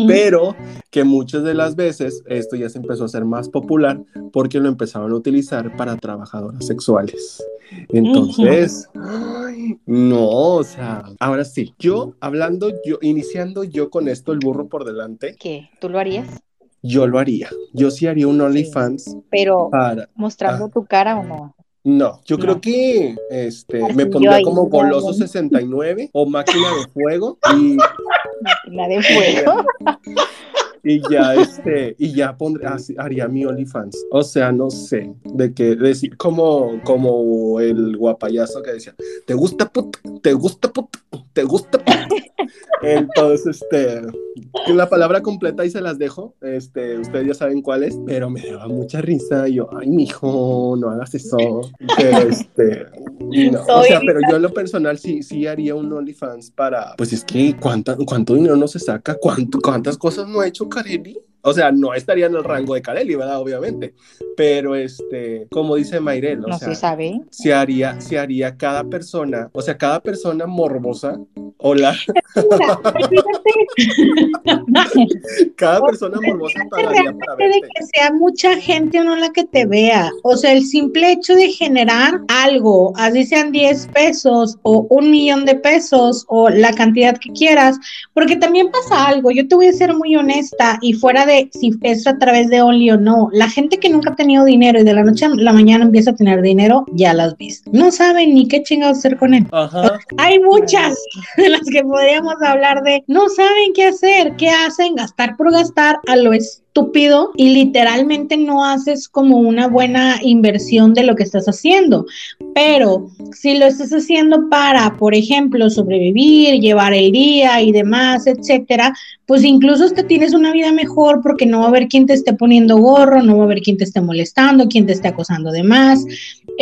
Pero 0.06 0.54
que 0.90 1.04
muchas 1.04 1.42
de 1.42 1.54
las 1.54 1.74
veces 1.74 2.22
esto 2.26 2.56
ya 2.56 2.68
se 2.68 2.78
empezó 2.78 3.04
a 3.04 3.06
hacer 3.06 3.24
más 3.24 3.48
popular 3.48 4.02
porque 4.32 4.60
lo 4.60 4.68
empezaban 4.68 5.10
a 5.10 5.14
utilizar 5.14 5.74
para 5.76 5.96
trabajadoras 5.96 6.66
sexuales. 6.66 7.42
Entonces, 7.88 8.88
no, 9.86 10.28
o 10.28 10.64
sea, 10.64 11.04
ahora 11.18 11.44
sí, 11.44 11.74
yo 11.78 12.14
hablando, 12.20 12.70
yo 12.84 12.98
iniciando 13.00 13.64
yo 13.64 13.90
con 13.90 14.08
esto, 14.08 14.32
el 14.32 14.40
burro 14.40 14.68
por 14.68 14.84
delante. 14.84 15.36
¿Qué? 15.38 15.70
¿Tú 15.80 15.88
lo 15.88 15.98
harías? 15.98 16.42
Yo 16.82 17.06
lo 17.06 17.18
haría. 17.18 17.48
Yo 17.72 17.90
sí 17.90 18.06
haría 18.06 18.28
un 18.28 18.40
OnlyFans. 18.40 19.16
pero 19.30 19.70
mostrando 20.14 20.68
tu 20.68 20.84
cara 20.84 21.18
o 21.18 21.24
no. 21.24 21.54
No, 21.82 22.20
yo 22.26 22.38
creo 22.38 22.60
que 22.60 23.16
este 23.30 23.80
me 23.94 24.04
pondría 24.04 24.42
como 24.42 24.66
goloso 24.66 25.14
69 25.14 26.10
o 26.12 26.26
máquina 26.26 26.68
de 26.76 26.92
fuego 26.92 27.38
y 27.54 27.78
máquina 28.42 28.88
de 28.88 29.02
fuego. 29.02 29.64
y 30.84 31.00
ya 31.10 31.34
este 31.34 31.94
y 31.98 32.12
ya 32.12 32.36
pondría 32.36 32.76
haría 32.98 33.28
mi 33.28 33.46
OnlyFans. 33.46 33.96
O 34.10 34.22
sea, 34.22 34.52
no 34.52 34.68
sé, 34.70 35.14
de 35.24 35.54
que 35.54 35.74
decir 35.74 36.18
como 36.18 36.82
como 36.84 37.60
el 37.60 37.96
guapayazo 37.96 38.62
que 38.62 38.72
decía, 38.72 38.94
"¿Te 39.26 39.32
gusta 39.32 39.70
put? 39.72 39.96
¿Te 40.22 40.34
gusta 40.34 40.70
put? 40.70 40.94
¿Te 41.32 41.44
gusta 41.44 41.78
put? 41.78 41.94
Entonces, 42.82 43.62
este, 43.62 44.02
la 44.68 44.88
palabra 44.88 45.20
completa 45.22 45.64
y 45.64 45.70
se 45.70 45.80
las 45.80 45.98
dejo, 45.98 46.34
este, 46.40 46.98
ustedes 46.98 47.26
ya 47.26 47.34
saben 47.34 47.62
cuál 47.62 47.84
es, 47.84 47.98
pero 48.06 48.30
me 48.30 48.44
daba 48.44 48.68
mucha 48.68 49.00
risa, 49.00 49.48
y 49.48 49.54
yo, 49.54 49.68
ay, 49.78 49.88
mijo, 49.88 50.76
no 50.78 50.90
hagas 50.90 51.14
eso, 51.14 51.36
pero 51.96 52.28
este, 52.28 52.86
no, 53.50 53.60
o 53.62 53.82
sea, 53.84 54.00
pero 54.00 54.20
yo 54.28 54.36
en 54.36 54.42
lo 54.42 54.52
personal 54.52 54.98
sí, 54.98 55.22
sí 55.22 55.46
haría 55.46 55.74
un 55.74 55.92
OnlyFans 55.92 56.50
para, 56.50 56.94
pues 56.96 57.12
es 57.12 57.24
que, 57.24 57.56
¿cuánta, 57.60 57.96
¿cuánto 57.96 58.34
dinero 58.34 58.56
no 58.56 58.68
se 58.68 58.78
saca? 58.78 59.16
¿Cuánto, 59.20 59.60
¿Cuántas 59.60 59.98
cosas 59.98 60.28
no 60.28 60.40
ha 60.40 60.46
hecho 60.46 60.68
Carelli? 60.68 61.18
O 61.42 61.52
sea, 61.52 61.72
no 61.72 61.94
estaría 61.94 62.26
en 62.26 62.34
el 62.34 62.44
rango 62.44 62.74
de 62.74 62.82
Carelli, 62.82 63.14
¿verdad? 63.14 63.40
Obviamente. 63.40 63.94
Pero, 64.36 64.74
este, 64.74 65.46
como 65.50 65.76
dice 65.76 66.00
Mayrel, 66.00 66.44
o 66.44 66.48
no 66.48 66.58
sea, 66.58 66.68
se 66.68 66.74
sabe. 66.74 67.20
se 67.30 67.54
haría, 67.54 68.00
se 68.00 68.18
haría 68.18 68.56
cada 68.56 68.84
persona, 68.84 69.48
o 69.52 69.62
sea, 69.62 69.78
cada 69.78 70.00
persona 70.00 70.46
morbosa, 70.46 71.18
hola, 71.58 71.96
cada 75.56 75.80
persona 75.82 76.18
morbosa 76.20 76.60
pagaría 76.70 77.12
para 77.12 77.36
de 77.36 77.44
verte. 77.44 77.68
que 77.74 77.86
sea 77.86 78.12
mucha 78.12 78.56
gente 78.56 79.00
o 79.00 79.04
no 79.04 79.16
la 79.16 79.30
que 79.30 79.44
te 79.44 79.66
vea. 79.66 80.10
O 80.22 80.36
sea, 80.36 80.52
el 80.52 80.64
simple 80.64 81.12
hecho 81.12 81.34
de 81.34 81.48
generar 81.48 82.20
algo, 82.28 82.92
así 82.96 83.24
sean 83.24 83.52
10 83.52 83.88
pesos 83.88 84.58
o 84.62 84.86
un 84.90 85.10
millón 85.10 85.44
de 85.44 85.54
pesos 85.54 86.24
o 86.28 86.50
la 86.50 86.72
cantidad 86.72 87.18
que 87.18 87.32
quieras, 87.32 87.78
porque 88.14 88.36
también 88.36 88.70
pasa 88.70 89.06
algo, 89.06 89.30
yo 89.30 89.46
te 89.48 89.54
voy 89.54 89.66
a 89.66 89.72
ser 89.72 89.94
muy 89.94 90.16
honesta 90.16 90.78
y 90.80 90.94
fuera 90.94 91.26
de 91.26 91.29
si 91.52 91.72
es 91.82 92.06
a 92.06 92.18
través 92.18 92.48
de 92.48 92.62
Only 92.62 92.90
o 92.90 92.96
no, 92.98 93.28
la 93.32 93.48
gente 93.48 93.78
que 93.78 93.88
nunca 93.88 94.10
ha 94.10 94.16
tenido 94.16 94.44
dinero 94.44 94.80
y 94.80 94.84
de 94.84 94.92
la 94.92 95.02
noche 95.02 95.26
a 95.26 95.30
la 95.30 95.52
mañana 95.52 95.84
empieza 95.84 96.10
a 96.10 96.16
tener 96.16 96.42
dinero, 96.42 96.84
ya 96.92 97.14
las 97.14 97.36
viste. 97.36 97.70
No 97.72 97.90
saben 97.90 98.34
ni 98.34 98.48
qué 98.48 98.62
chingados 98.62 98.98
hacer 98.98 99.16
con 99.16 99.34
él. 99.34 99.46
Ajá, 99.52 99.98
Hay 100.18 100.38
muchas 100.40 100.98
de 101.36 101.48
las 101.48 101.62
que 101.70 101.82
podríamos 101.82 102.34
hablar 102.42 102.82
de 102.82 103.04
no 103.06 103.28
saben 103.28 103.72
qué 103.74 103.84
hacer, 103.84 104.36
qué 104.36 104.50
hacen, 104.50 104.94
gastar 104.94 105.36
por 105.36 105.50
gastar 105.52 105.98
a 106.06 106.16
lo 106.16 106.32
estúpido 106.70 107.32
y 107.36 107.50
literalmente 107.52 108.36
no 108.36 108.64
haces 108.64 109.08
como 109.08 109.38
una 109.38 109.66
buena 109.66 110.20
inversión 110.22 110.94
de 110.94 111.02
lo 111.02 111.16
que 111.16 111.24
estás 111.24 111.46
haciendo. 111.46 112.06
Pero 112.54 113.08
si 113.32 113.58
lo 113.58 113.66
estás 113.66 113.90
haciendo 113.90 114.48
para, 114.48 114.96
por 114.96 115.14
ejemplo, 115.14 115.68
sobrevivir, 115.68 116.60
llevar 116.60 116.94
el 116.94 117.10
día 117.10 117.60
y 117.60 117.72
demás, 117.72 118.26
etcétera, 118.28 118.94
pues 119.26 119.44
incluso 119.44 119.84
hasta 119.84 120.06
tienes 120.06 120.32
una 120.32 120.52
vida 120.52 120.72
mejor 120.72 121.20
porque 121.22 121.46
no 121.46 121.60
va 121.60 121.66
a 121.66 121.68
haber 121.68 121.88
quien 121.88 122.06
te 122.06 122.14
esté 122.14 122.34
poniendo 122.34 122.78
gorro, 122.78 123.22
no 123.22 123.36
va 123.36 123.42
a 123.42 123.46
haber 123.46 123.60
quien 123.60 123.76
te 123.76 123.84
esté 123.84 124.00
molestando, 124.00 124.68
quien 124.68 124.86
te 124.86 124.92
esté 124.92 125.08
acosando 125.08 125.50
de 125.50 125.64
más 125.64 126.04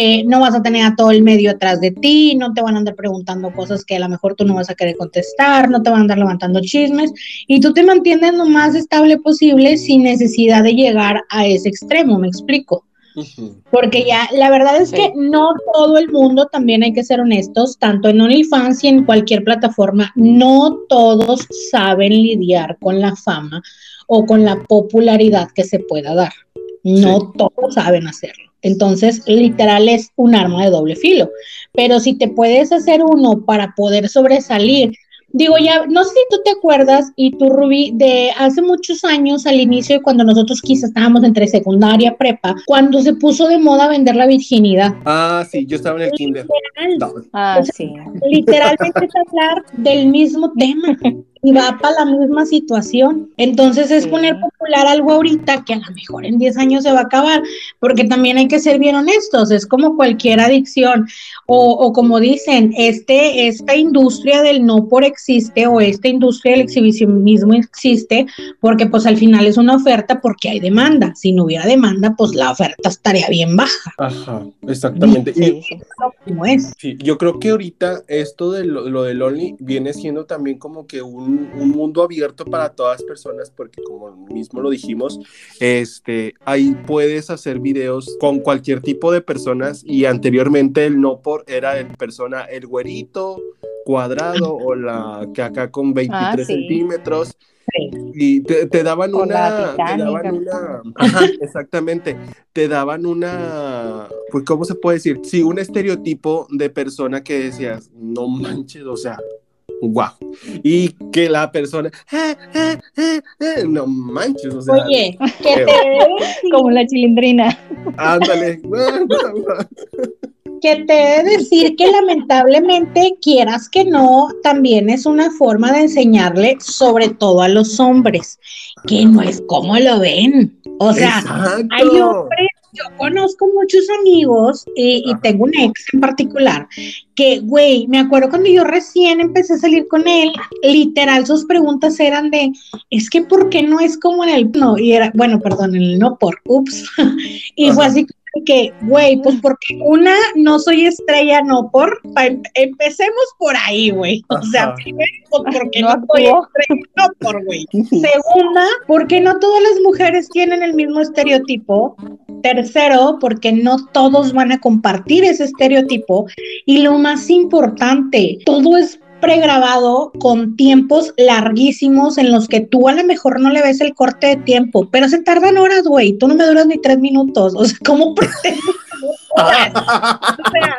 eh, 0.00 0.22
no 0.26 0.38
vas 0.38 0.54
a 0.54 0.62
tener 0.62 0.84
a 0.84 0.94
todo 0.94 1.10
el 1.10 1.24
medio 1.24 1.50
atrás 1.50 1.80
de 1.80 1.90
ti, 1.90 2.36
no 2.36 2.54
te 2.54 2.62
van 2.62 2.76
a 2.76 2.78
andar 2.78 2.94
preguntando 2.94 3.52
cosas 3.52 3.84
que 3.84 3.96
a 3.96 3.98
lo 3.98 4.08
mejor 4.08 4.36
tú 4.36 4.44
no 4.44 4.54
vas 4.54 4.70
a 4.70 4.76
querer 4.76 4.96
contestar, 4.96 5.68
no 5.68 5.82
te 5.82 5.90
van 5.90 5.98
a 5.98 6.02
andar 6.02 6.18
levantando 6.18 6.60
chismes 6.60 7.12
y 7.48 7.58
tú 7.58 7.72
te 7.74 7.82
mantienes 7.82 8.34
lo 8.34 8.46
más 8.46 8.76
estable 8.76 9.18
posible 9.18 9.76
sin 9.76 10.04
necesidad 10.04 10.62
de 10.62 10.74
llegar 10.74 11.24
a 11.30 11.46
ese 11.48 11.68
extremo, 11.68 12.16
me 12.16 12.28
explico. 12.28 12.84
Porque 13.72 14.04
ya, 14.06 14.28
la 14.32 14.50
verdad 14.50 14.80
es 14.80 14.90
Sí. 14.90 14.94
que 14.94 15.12
no 15.16 15.48
todo 15.74 15.98
el 15.98 16.12
mundo, 16.12 16.46
también 16.46 16.84
hay 16.84 16.92
que 16.92 17.02
ser 17.02 17.18
honestos, 17.20 17.76
tanto 17.76 18.08
en 18.08 18.20
OnlyFans 18.20 18.84
y 18.84 18.86
en 18.86 19.04
cualquier 19.04 19.42
plataforma, 19.42 20.12
no 20.14 20.78
todos 20.88 21.44
saben 21.72 22.12
lidiar 22.12 22.78
con 22.80 23.00
la 23.00 23.16
fama 23.16 23.60
o 24.06 24.24
con 24.26 24.44
la 24.44 24.62
popularidad 24.62 25.48
que 25.52 25.64
se 25.64 25.80
pueda 25.80 26.14
dar. 26.14 26.32
No 26.84 27.32
todos 27.36 27.74
saben 27.74 28.06
hacerlo. 28.06 28.47
Entonces, 28.62 29.22
literal 29.26 29.88
es 29.88 30.10
un 30.16 30.34
arma 30.34 30.64
de 30.64 30.70
doble 30.70 30.96
filo. 30.96 31.30
Pero 31.72 32.00
si 32.00 32.14
te 32.14 32.28
puedes 32.28 32.72
hacer 32.72 33.02
uno 33.04 33.44
para 33.44 33.74
poder 33.76 34.08
sobresalir, 34.08 34.92
digo 35.30 35.56
ya, 35.58 35.86
no 35.86 36.04
sé 36.04 36.10
si 36.10 36.20
tú 36.30 36.38
te 36.44 36.50
acuerdas, 36.52 37.12
y 37.14 37.32
tú, 37.32 37.50
Rubí, 37.50 37.92
de 37.94 38.30
hace 38.38 38.62
muchos 38.62 39.04
años, 39.04 39.46
al 39.46 39.60
inicio 39.60 39.96
de 39.96 40.02
cuando 40.02 40.24
nosotros 40.24 40.60
quizás 40.62 40.90
estábamos 40.90 41.22
entre 41.22 41.46
secundaria, 41.46 42.16
prepa, 42.16 42.56
cuando 42.66 43.00
se 43.02 43.14
puso 43.14 43.46
de 43.46 43.58
moda 43.58 43.88
vender 43.88 44.16
la 44.16 44.26
virginidad. 44.26 44.94
Ah, 45.04 45.46
sí, 45.48 45.66
yo 45.66 45.76
estaba 45.76 45.98
en 45.98 46.06
el 46.06 46.12
kinder. 46.12 46.46
No, 46.98 47.12
Ah, 47.32 47.60
sí. 47.62 47.92
Literalmente 48.28 49.04
es 49.04 49.12
hablar 49.26 49.64
del 49.76 50.08
mismo 50.08 50.52
tema 50.58 50.96
y 51.42 51.52
va 51.52 51.78
para 51.80 52.04
la 52.04 52.18
misma 52.18 52.46
situación. 52.46 53.30
Entonces 53.36 53.90
es 53.90 54.06
poner 54.06 54.38
popular 54.40 54.86
algo 54.86 55.12
ahorita 55.12 55.64
que 55.64 55.74
a 55.74 55.78
lo 55.78 55.94
mejor 55.94 56.24
en 56.26 56.38
10 56.38 56.56
años 56.56 56.82
se 56.84 56.92
va 56.92 57.00
a 57.00 57.02
acabar, 57.02 57.42
porque 57.80 58.04
también 58.04 58.38
hay 58.38 58.48
que 58.48 58.58
ser 58.58 58.78
bien 58.78 58.96
honestos, 58.96 59.50
es 59.50 59.66
como 59.66 59.96
cualquier 59.96 60.40
adicción 60.40 61.06
o, 61.46 61.72
o 61.72 61.92
como 61.92 62.20
dicen, 62.20 62.72
este, 62.76 63.48
esta 63.48 63.76
industria 63.76 64.42
del 64.42 64.64
no 64.64 64.88
por 64.88 65.04
existe 65.04 65.66
o 65.66 65.80
esta 65.80 66.08
industria 66.08 66.52
del 66.52 66.62
exhibicionismo 66.62 67.54
existe 67.54 68.26
porque 68.60 68.86
pues 68.86 69.06
al 69.06 69.16
final 69.16 69.46
es 69.46 69.56
una 69.56 69.76
oferta 69.76 70.20
porque 70.20 70.48
hay 70.50 70.60
demanda. 70.60 71.14
Si 71.14 71.32
no 71.32 71.44
hubiera 71.44 71.66
demanda, 71.66 72.14
pues 72.16 72.34
la 72.34 72.50
oferta 72.50 72.88
estaría 72.88 73.28
bien 73.28 73.56
baja, 73.56 73.92
Ajá, 73.98 74.46
exactamente. 74.66 75.32
Y- 75.36 75.48
Sí, 75.48 75.62
sí. 75.68 75.76
como 76.24 76.44
es. 76.46 76.72
Sí, 76.78 76.96
yo 77.02 77.16
creo 77.16 77.38
que 77.38 77.50
ahorita 77.50 78.02
esto 78.08 78.52
de 78.52 78.64
lo, 78.64 78.88
lo 78.88 79.02
del 79.04 79.22
Only 79.22 79.56
viene 79.58 79.92
siendo 79.94 80.24
también 80.26 80.58
como 80.58 80.86
que 80.86 81.00
un, 81.02 81.27
un 81.28 81.68
mundo 81.70 82.02
abierto 82.02 82.44
para 82.44 82.70
todas 82.70 83.02
personas, 83.02 83.50
porque 83.50 83.82
como 83.82 84.10
mismo 84.28 84.60
lo 84.60 84.70
dijimos, 84.70 85.18
este, 85.60 86.34
ahí 86.44 86.74
puedes 86.86 87.30
hacer 87.30 87.58
videos 87.60 88.16
con 88.20 88.40
cualquier 88.40 88.80
tipo 88.80 89.12
de 89.12 89.20
personas 89.20 89.82
y 89.84 90.04
anteriormente 90.06 90.86
el 90.86 91.00
no 91.00 91.20
por 91.20 91.44
era 91.46 91.78
el 91.78 91.88
persona, 91.88 92.42
el 92.44 92.66
güerito 92.66 93.40
cuadrado 93.84 94.54
o 94.54 94.74
la 94.74 95.26
que 95.32 95.42
acá 95.42 95.70
con 95.70 95.94
23 95.94 96.18
Ah, 96.20 96.36
sí. 96.36 96.44
centímetros 96.44 97.36
Sí. 97.70 97.90
y 98.14 98.40
te, 98.40 98.64
te 98.66 98.82
daban 98.82 99.12
O 99.14 99.24
una, 99.24 99.74
te 99.76 99.82
Titanic. 99.82 99.98
daban 100.06 100.34
una, 100.36 100.82
ajá, 100.96 101.26
exactamente, 101.38 102.16
te 102.54 102.66
daban 102.66 103.04
una, 103.04 104.08
pues, 104.32 104.44
¿cómo 104.44 104.64
se 104.64 104.74
puede 104.74 104.96
decir? 104.96 105.20
Sí, 105.22 105.42
un 105.42 105.58
estereotipo 105.58 106.46
de 106.50 106.70
persona 106.70 107.22
que 107.22 107.38
decías, 107.40 107.90
no 107.94 108.26
manches, 108.26 108.84
o 108.84 108.96
sea, 108.96 109.18
guau. 109.82 110.12
Y 110.62 110.90
que 111.12 111.28
la 111.28 111.50
persona, 111.50 111.90
"Eh, 112.12 112.34
eh, 112.54 112.76
eh, 112.96 113.20
eh", 113.40 113.64
no 113.68 113.86
manches, 113.86 114.54
o 114.54 114.60
sea, 114.62 114.74
Oye, 114.86 115.16
que 115.42 115.54
te 115.54 115.60
debe 115.64 116.06
Como 116.52 116.70
la 116.70 116.86
chilindrina. 116.86 117.58
ándale. 117.96 118.60
que 120.60 120.84
te 120.86 120.92
he 121.20 121.22
de 121.22 121.36
decir 121.38 121.76
que 121.76 121.86
lamentablemente, 121.86 123.16
quieras 123.22 123.68
que 123.68 123.84
no, 123.84 124.28
también 124.42 124.90
es 124.90 125.06
una 125.06 125.30
forma 125.30 125.72
de 125.72 125.82
enseñarle, 125.82 126.56
sobre 126.60 127.08
todo 127.10 127.42
a 127.42 127.48
los 127.48 127.78
hombres, 127.78 128.38
que 128.86 129.04
no 129.06 129.22
es 129.22 129.40
como 129.46 129.78
lo 129.78 130.00
ven. 130.00 130.60
O 130.80 130.92
sea, 130.92 131.18
Exacto. 131.20 131.66
hay 131.70 132.00
hombres, 132.00 132.48
yo 132.72 132.84
conozco 132.96 133.48
muchos 133.54 133.86
amigos 134.00 134.64
y, 134.76 135.02
y 135.06 135.10
Ajá. 135.12 135.20
tengo 135.22 135.44
un 135.44 135.54
ex 135.56 135.86
en 135.92 136.00
particular 136.00 136.68
que, 137.14 137.40
güey, 137.40 137.86
me 137.88 137.98
acuerdo 137.98 138.30
cuando 138.30 138.48
yo 138.48 138.64
recién 138.64 139.20
empecé 139.20 139.54
a 139.54 139.58
salir 139.58 139.88
con 139.88 140.06
él, 140.06 140.30
literal 140.62 141.26
sus 141.26 141.44
preguntas 141.46 141.98
eran 141.98 142.30
de, 142.30 142.52
es 142.90 143.10
que 143.10 143.22
¿por 143.22 143.50
qué 143.50 143.62
no 143.62 143.80
es 143.80 143.98
como 143.98 144.22
en 144.24 144.30
el 144.30 144.52
no? 144.52 144.78
Y 144.78 144.92
era, 144.92 145.10
bueno, 145.14 145.40
perdón, 145.40 145.74
en 145.74 145.82
el 145.82 145.98
no 145.98 146.16
por, 146.16 146.40
ups. 146.46 146.88
y 147.56 147.72
fue 147.72 147.86
así 147.86 148.06
que, 148.44 148.72
güey, 148.82 149.20
pues 149.22 149.36
porque 149.42 149.78
una, 149.84 150.14
no 150.36 150.58
soy 150.58 150.86
estrella, 150.86 151.42
no 151.42 151.70
por, 151.70 152.00
em- 152.16 152.42
empecemos 152.54 153.24
por 153.38 153.54
ahí, 153.56 153.90
güey. 153.90 154.22
O 154.28 154.42
sea, 154.42 154.74
primero, 154.74 155.10
pues 155.30 155.42
porque 155.58 155.80
No 155.80 155.96
no, 155.96 156.06
soy 156.12 156.24
estrella, 156.24 156.82
no 156.96 157.06
por, 157.18 157.44
güey. 157.44 157.66
Segunda, 157.72 158.66
porque 158.86 159.20
no 159.20 159.38
todas 159.38 159.62
las 159.62 159.80
mujeres 159.82 160.28
tienen 160.28 160.62
el 160.62 160.74
mismo 160.74 161.00
estereotipo. 161.00 161.96
Tercero, 162.42 163.18
porque 163.20 163.52
no 163.52 163.76
todos 163.92 164.32
van 164.32 164.52
a 164.52 164.60
compartir 164.60 165.24
ese 165.24 165.44
estereotipo. 165.44 166.26
Y 166.66 166.78
lo 166.78 166.98
más 166.98 167.30
importante, 167.30 168.38
todo 168.44 168.76
es 168.76 169.00
pregrabado 169.20 170.12
con 170.18 170.56
tiempos 170.56 171.12
larguísimos 171.16 172.18
en 172.18 172.30
los 172.30 172.48
que 172.48 172.60
tú 172.60 172.88
a 172.88 172.92
lo 172.92 173.04
mejor 173.04 173.40
no 173.40 173.50
le 173.50 173.62
ves 173.62 173.80
el 173.80 173.94
corte 173.94 174.28
de 174.28 174.36
tiempo, 174.36 174.88
pero 174.90 175.08
se 175.08 175.22
tardan 175.22 175.58
horas, 175.58 175.84
güey. 175.84 176.16
Tú 176.18 176.28
no 176.28 176.34
me 176.34 176.46
duras 176.46 176.66
ni 176.66 176.78
tres 176.78 176.98
minutos. 176.98 177.54
O 177.56 177.64
sea, 177.64 177.78
¿cómo 177.84 178.14
pretendes? 178.14 178.62
O 179.36 179.48
sea, 179.48 179.72